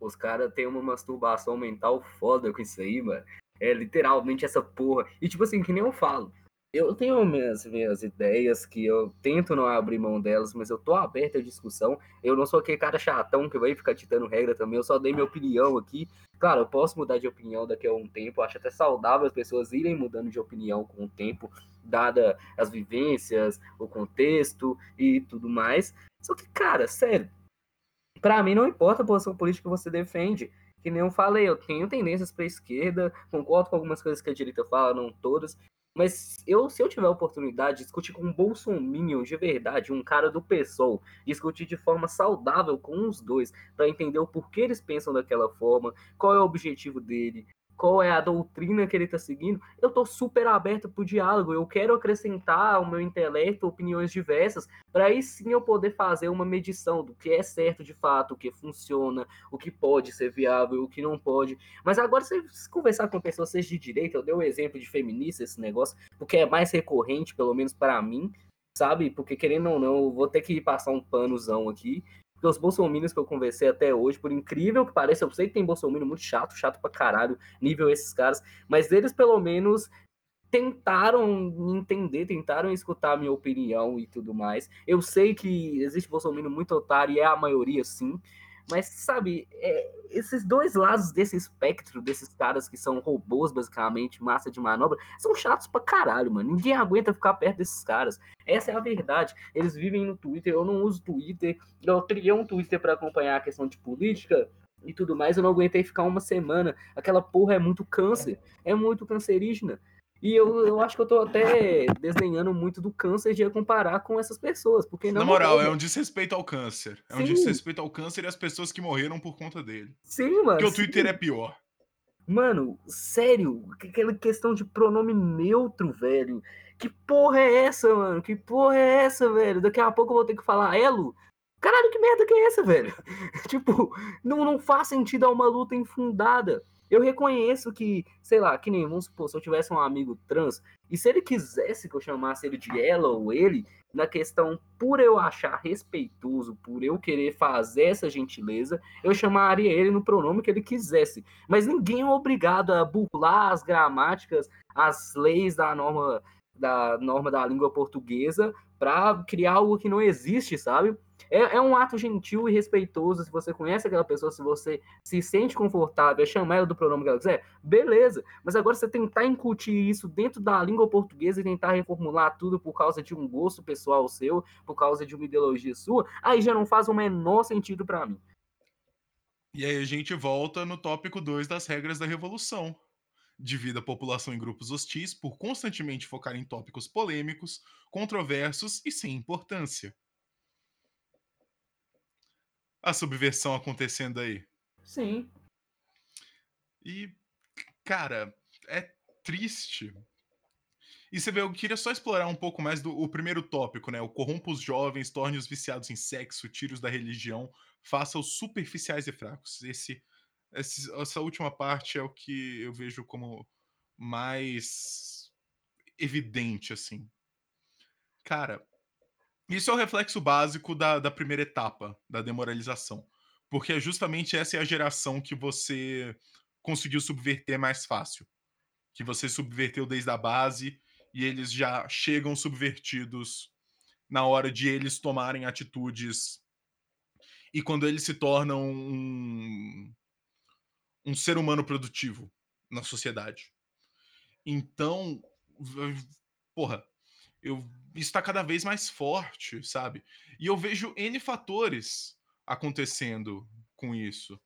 [0.00, 3.24] Os caras têm uma masturbação mental foda com isso aí, mano.
[3.60, 5.08] É literalmente essa porra.
[5.20, 6.32] E tipo assim, que nem eu falo.
[6.74, 10.96] Eu tenho minhas, minhas ideias que eu tento não abrir mão delas, mas eu tô
[10.96, 11.96] aberto à discussão.
[12.20, 14.76] Eu não sou aquele cara chatão que vai ficar ditando regra também.
[14.76, 16.08] Eu só dei minha opinião aqui.
[16.36, 18.40] Claro, eu posso mudar de opinião daqui a um tempo.
[18.40, 21.48] Eu acho até saudável as pessoas irem mudando de opinião com o tempo,
[21.84, 25.94] dada as vivências, o contexto e tudo mais.
[26.20, 27.30] Só que, cara, sério,
[28.20, 30.50] para mim não importa a posição política que você defende.
[30.82, 34.34] Que nem eu falei, eu tenho tendências para esquerda, concordo com algumas coisas que a
[34.34, 35.56] direita fala, não todas,
[35.94, 40.02] mas eu, se eu tiver a oportunidade de discutir com um bolsominion de verdade, um
[40.02, 44.80] cara do PSOL, discutir de forma saudável com os dois, para entender o porquê eles
[44.80, 47.46] pensam daquela forma, qual é o objetivo dele,
[47.76, 51.52] qual é a doutrina que ele está seguindo, eu estou super aberto para o diálogo.
[51.52, 56.44] Eu quero acrescentar ao meu intelecto opiniões diversas, para aí sim eu poder fazer uma
[56.44, 60.82] medição do que é certo de fato, o que funciona, o que pode ser viável,
[60.82, 61.58] o que não pode.
[61.84, 64.78] Mas agora, se você conversar com pessoas seja de direita, eu dei o um exemplo
[64.78, 68.32] de feminista esse negócio, porque é mais recorrente, pelo menos para mim,
[68.76, 69.10] sabe?
[69.10, 72.04] Porque querendo ou não, eu vou ter que passar um panozão aqui.
[72.44, 75.54] Porque os bolsominions que eu conversei até hoje, por incrível que pareça, eu sei que
[75.54, 79.88] tem bolsominion muito chato, chato pra caralho, nível esses caras, mas eles pelo menos
[80.50, 81.24] tentaram
[81.74, 84.68] entender, tentaram escutar a minha opinião e tudo mais.
[84.86, 88.20] Eu sei que existe bolsominion muito otário e é a maioria sim,
[88.70, 94.50] mas, sabe, é, esses dois lados desse espectro, desses caras que são robôs, basicamente, massa
[94.50, 96.50] de manobra, são chatos pra caralho, mano.
[96.54, 98.18] Ninguém aguenta ficar perto desses caras.
[98.46, 99.34] Essa é a verdade.
[99.54, 101.58] Eles vivem no Twitter, eu não uso Twitter.
[101.82, 104.48] Eu criei um Twitter para acompanhar a questão de política
[104.82, 105.36] e tudo mais.
[105.36, 106.74] Eu não aguentei ficar uma semana.
[106.94, 108.38] Aquela porra é muito câncer.
[108.64, 109.78] É muito cancerígena.
[110.24, 114.18] E eu, eu acho que eu tô até desenhando muito do câncer de comparar com
[114.18, 114.86] essas pessoas.
[114.86, 117.04] Porque não Na moral, é um desrespeito ao câncer.
[117.10, 117.20] É Sim.
[117.20, 119.94] um desrespeito ao câncer e às pessoas que morreram por conta dele.
[120.02, 120.58] Sim, mano.
[120.58, 121.54] Porque o Twitter é pior.
[122.26, 126.42] Mano, sério, aquela questão de pronome neutro, velho.
[126.78, 128.22] Que porra é essa, mano?
[128.22, 129.60] Que porra é essa, velho?
[129.60, 131.14] Daqui a pouco eu vou ter que falar elo.
[131.60, 132.94] Caralho, que merda que é essa, velho?
[133.46, 133.94] tipo,
[134.24, 136.64] não, não faz sentido a uma luta infundada.
[136.90, 140.62] Eu reconheço que, sei lá, que nem, vamos supor, se eu tivesse um amigo trans,
[140.90, 145.00] e se ele quisesse que eu chamasse ele de ela ou ele, na questão por
[145.00, 150.50] eu achar respeitoso, por eu querer fazer essa gentileza, eu chamaria ele no pronome que
[150.50, 151.24] ele quisesse.
[151.48, 156.22] Mas ninguém é obrigado a burlar as gramáticas, as leis da norma
[156.54, 160.96] da norma da língua portuguesa para criar algo que não existe, sabe?
[161.30, 163.24] É, é, um ato gentil e respeitoso.
[163.24, 167.02] Se você conhece aquela pessoa, se você se sente confortável, é chamar ela do pronome
[167.02, 168.22] que ela quiser, beleza.
[168.44, 172.72] Mas agora você tentar incutir isso dentro da língua portuguesa e tentar reformular tudo por
[172.72, 176.66] causa de um gosto pessoal seu, por causa de uma ideologia sua, aí já não
[176.66, 178.20] faz o menor sentido para mim.
[179.54, 182.74] E aí a gente volta no tópico 2 das regras da revolução.
[183.38, 189.12] Divida a população em grupos hostis por constantemente focar em tópicos polêmicos, controversos e sem
[189.12, 189.94] importância
[192.84, 194.46] a subversão acontecendo aí.
[194.82, 195.30] Sim.
[196.84, 197.10] E,
[197.82, 198.32] cara,
[198.68, 198.92] é
[199.24, 199.94] triste.
[201.10, 204.02] E você vê, eu queria só explorar um pouco mais do o primeiro tópico, né?
[204.02, 207.50] O corrompa os jovens, torne os viciados em sexo, tire-os da religião,
[207.82, 209.62] faça-os superficiais e fracos.
[209.62, 210.02] Esse,
[210.54, 213.46] essa última parte é o que eu vejo como
[213.96, 215.30] mais
[215.98, 217.08] evidente, assim.
[218.24, 218.64] Cara,
[219.48, 223.06] isso é o reflexo básico da, da primeira etapa da demoralização.
[223.50, 226.16] Porque é justamente essa é a geração que você
[226.62, 228.26] conseguiu subverter mais fácil.
[228.94, 230.80] Que você subverteu desde a base
[231.12, 233.52] e eles já chegam subvertidos
[234.08, 236.40] na hora de eles tomarem atitudes.
[237.52, 239.94] E quando eles se tornam um,
[241.04, 242.32] um ser humano produtivo
[242.70, 243.52] na sociedade.
[244.44, 245.22] Então,
[246.54, 246.84] porra,
[247.42, 250.04] eu está cada vez mais forte, sabe?
[250.38, 254.40] E eu vejo N fatores acontecendo com isso.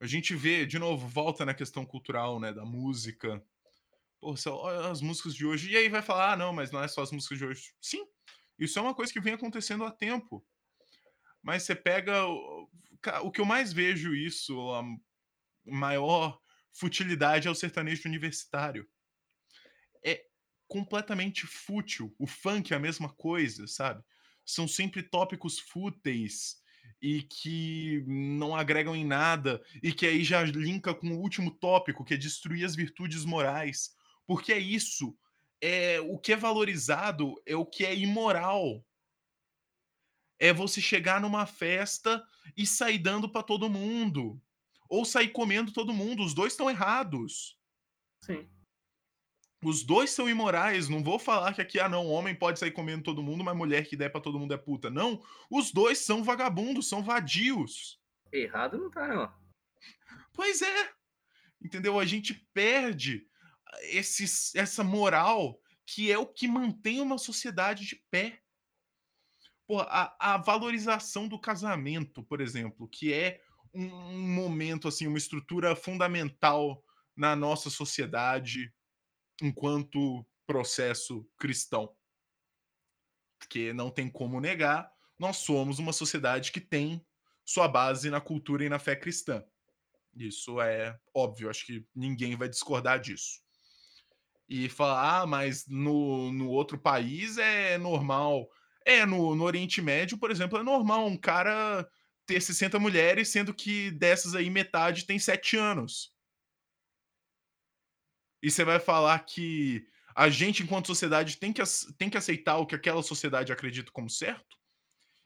[0.00, 3.44] A gente vê, de novo, volta na questão cultural, né, da música.
[4.20, 4.34] Pô,
[4.90, 5.70] as músicas de hoje.
[5.70, 7.74] E aí vai falar, ah, não, mas não é só as músicas de hoje.
[7.80, 8.06] Sim,
[8.58, 10.46] isso é uma coisa que vem acontecendo há tempo.
[11.42, 12.26] Mas você pega.
[13.22, 14.54] O que eu mais vejo isso,
[15.64, 16.40] maior
[16.72, 18.88] futilidade é o sertanejo universitário.
[20.04, 20.24] É
[20.68, 22.14] completamente fútil.
[22.18, 24.02] O funk é a mesma coisa, sabe?
[24.44, 26.60] São sempre tópicos fúteis
[27.02, 32.04] e que não agregam em nada e que aí já linka com o último tópico,
[32.04, 33.90] que é destruir as virtudes morais.
[34.26, 35.16] Porque é isso.
[35.60, 38.84] É o que é valorizado é o que é imoral.
[40.38, 42.24] É você chegar numa festa
[42.56, 44.40] e sair dando para todo mundo,
[44.90, 46.22] ou sair comendo todo mundo.
[46.22, 47.56] Os dois estão errados.
[48.22, 48.46] Sim.
[49.62, 50.88] Os dois são imorais.
[50.88, 53.86] Não vou falar que aqui, ah, não, homem pode sair comendo todo mundo, mas mulher
[53.86, 54.90] que der pra todo mundo é puta.
[54.90, 55.22] Não.
[55.48, 58.00] Os dois são vagabundos, são vadios.
[58.32, 59.32] Errado não tá, não.
[60.34, 60.92] Pois é.
[61.62, 62.00] Entendeu?
[62.00, 63.26] A gente perde
[63.82, 68.40] esse, essa moral que é o que mantém uma sociedade de pé.
[69.66, 73.40] Pô, a, a valorização do casamento, por exemplo, que é
[73.72, 76.82] um, um momento, assim, uma estrutura fundamental
[77.16, 78.72] na nossa sociedade
[79.42, 81.94] enquanto processo cristão.
[83.38, 87.04] Porque não tem como negar, nós somos uma sociedade que tem
[87.44, 89.44] sua base na cultura e na fé cristã.
[90.14, 93.40] Isso é óbvio, acho que ninguém vai discordar disso.
[94.48, 98.48] E falar, ah, mas no, no outro país é normal.
[98.84, 101.88] É, no, no Oriente Médio, por exemplo, é normal um cara
[102.30, 106.14] ter 60 mulheres, sendo que dessas aí metade tem 7 anos.
[108.40, 109.84] E você vai falar que
[110.14, 111.60] a gente, enquanto sociedade, tem que,
[111.98, 114.56] tem que aceitar o que aquela sociedade acredita como certo?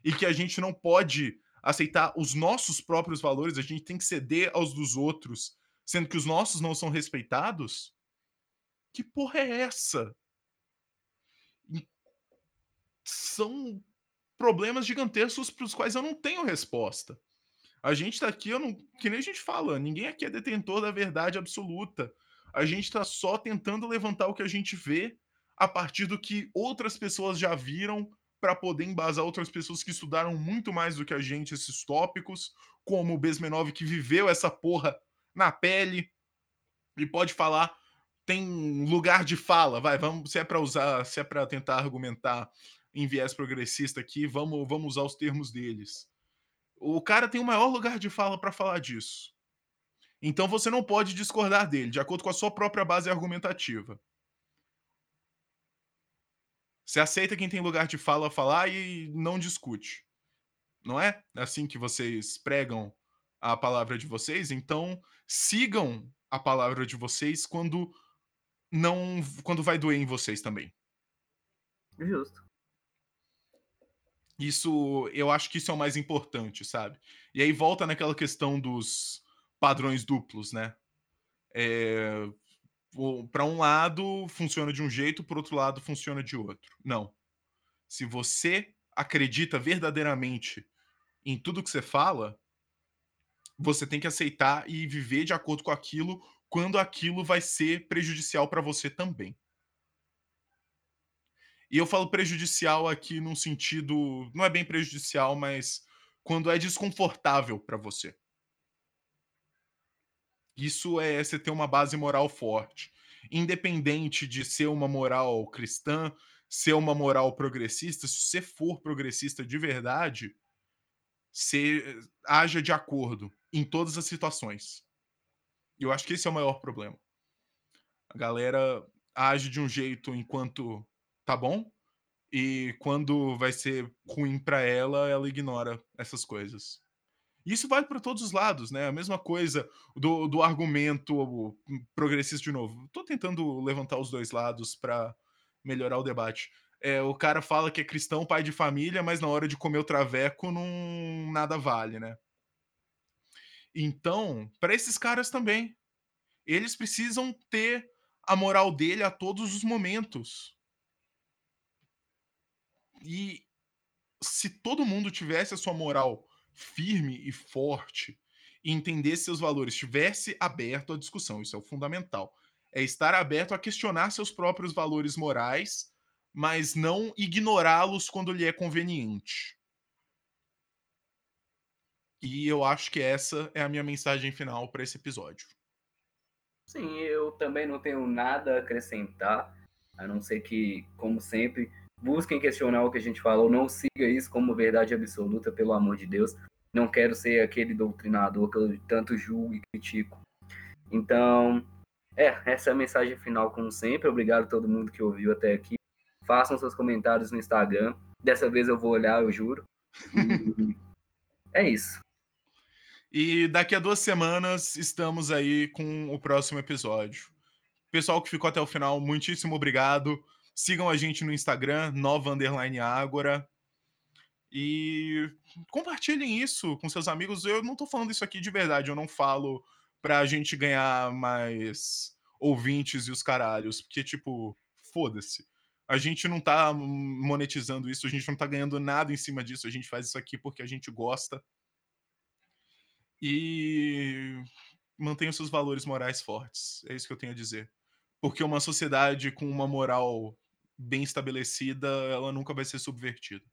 [0.03, 4.05] E que a gente não pode aceitar os nossos próprios valores, a gente tem que
[4.05, 7.95] ceder aos dos outros, sendo que os nossos não são respeitados?
[8.95, 10.15] Que porra é essa?
[13.05, 13.83] São
[14.39, 17.19] problemas gigantescos para os quais eu não tenho resposta.
[17.83, 20.81] A gente tá aqui, eu não, que nem a gente fala, ninguém aqui é detentor
[20.81, 22.13] da verdade absoluta.
[22.53, 25.17] A gente está só tentando levantar o que a gente vê
[25.57, 30.37] a partir do que outras pessoas já viram para poder embasar outras pessoas que estudaram
[30.37, 32.53] muito mais do que a gente esses tópicos,
[32.85, 34.97] como o Besmenov que viveu essa porra
[35.35, 36.11] na pele
[36.97, 37.75] e pode falar,
[38.27, 42.51] tem lugar de fala, vai, vamos, se é para usar, se é para tentar argumentar
[42.95, 46.09] em viés progressista aqui, vamos, vamos usar os termos deles.
[46.77, 49.35] O cara tem o maior lugar de fala para falar disso.
[50.23, 54.01] Então você não pode discordar dele, de acordo com a sua própria base argumentativa.
[56.87, 60.07] Você aceita quem tem lugar de fala falar e não discute.
[60.85, 61.23] Não é?
[61.35, 62.95] assim que vocês pregam
[63.41, 64.51] a palavra de vocês?
[64.51, 67.91] Então, sigam a palavra de vocês quando
[68.71, 70.73] não quando vai doer em vocês também.
[71.99, 72.45] Justo.
[74.39, 76.99] Isso, eu acho que isso é o mais importante, sabe?
[77.35, 79.23] E aí volta naquela questão dos
[79.61, 80.75] padrões duplos, né?
[81.55, 82.27] É,
[83.31, 86.77] para um lado funciona de um jeito, por outro lado funciona de outro.
[86.85, 87.15] Não.
[87.89, 90.67] Se você acredita verdadeiramente
[91.25, 92.39] em tudo que você fala,
[93.59, 98.49] você tem que aceitar e viver de acordo com aquilo quando aquilo vai ser prejudicial
[98.49, 99.37] para você também.
[101.71, 105.83] E eu falo prejudicial aqui num sentido, não é bem prejudicial, mas
[106.23, 108.17] quando é desconfortável para você.
[110.57, 112.93] Isso é você ter uma base moral forte.
[113.31, 116.15] Independente de ser uma moral cristã,
[116.49, 120.37] ser uma moral progressista, se você for progressista de verdade,
[121.33, 124.87] você haja de acordo em todas as situações.
[125.79, 126.97] Eu acho que esse é o maior problema.
[128.09, 130.87] A galera age de um jeito enquanto
[131.25, 131.71] tá bom,
[132.33, 136.83] e quando vai ser ruim para ela, ela ignora essas coisas.
[137.47, 138.87] Isso vale para todos os lados, né?
[138.89, 141.57] A mesma coisa do, do argumento
[141.95, 142.87] progressista de novo.
[142.87, 145.15] Estou tentando levantar os dois lados para
[145.63, 146.51] melhorar o debate.
[146.83, 149.79] É, o cara fala que é cristão, pai de família, mas na hora de comer
[149.79, 152.17] o traveco não nada vale, né?
[153.75, 155.77] Então, para esses caras também,
[156.47, 157.87] eles precisam ter
[158.27, 160.57] a moral dele a todos os momentos.
[163.05, 163.45] E
[164.23, 168.19] se todo mundo tivesse a sua moral firme e forte
[168.65, 172.35] e entendesse seus valores, estivesse aberto à discussão, isso é o fundamental.
[172.73, 175.93] É estar aberto a questionar seus próprios valores morais,
[176.33, 179.57] mas não ignorá-los quando lhe é conveniente.
[182.23, 185.47] E eu acho que essa é a minha mensagem final para esse episódio.
[186.67, 189.55] Sim, eu também não tenho nada a acrescentar,
[189.99, 191.71] a não ser que, como sempre,
[192.03, 195.97] busquem questionar o que a gente falou, não siga isso como verdade absoluta, pelo amor
[195.97, 196.37] de Deus.
[196.73, 200.21] Não quero ser aquele doutrinador que eu tanto julgo e critico.
[200.91, 201.65] Então,
[202.17, 204.09] é, essa é a mensagem final, como sempre.
[204.09, 205.77] Obrigado a todo mundo que ouviu até aqui.
[206.27, 207.95] Façam seus comentários no Instagram.
[208.23, 209.65] Dessa vez eu vou olhar, eu juro.
[211.57, 212.01] É isso.
[213.13, 217.29] E daqui a duas semanas estamos aí com o próximo episódio.
[217.93, 220.21] Pessoal que ficou até o final, muitíssimo obrigado.
[220.55, 223.49] Sigam a gente no Instagram, nova underline Ágora.
[224.53, 225.29] E
[225.71, 227.45] compartilhem isso com seus amigos.
[227.45, 229.65] Eu não tô falando isso aqui de verdade, eu não falo
[230.01, 234.57] pra gente ganhar mais ouvintes e os caralhos, porque, tipo,
[234.93, 235.45] foda-se.
[235.89, 239.67] A gente não tá monetizando isso, a gente não tá ganhando nada em cima disso,
[239.67, 241.43] a gente faz isso aqui porque a gente gosta.
[243.21, 244.43] E
[244.97, 246.85] mantenha seus valores morais fortes.
[246.89, 247.71] É isso que eu tenho a dizer.
[248.21, 250.39] Porque uma sociedade com uma moral
[250.79, 253.45] bem estabelecida, ela nunca vai ser subvertida.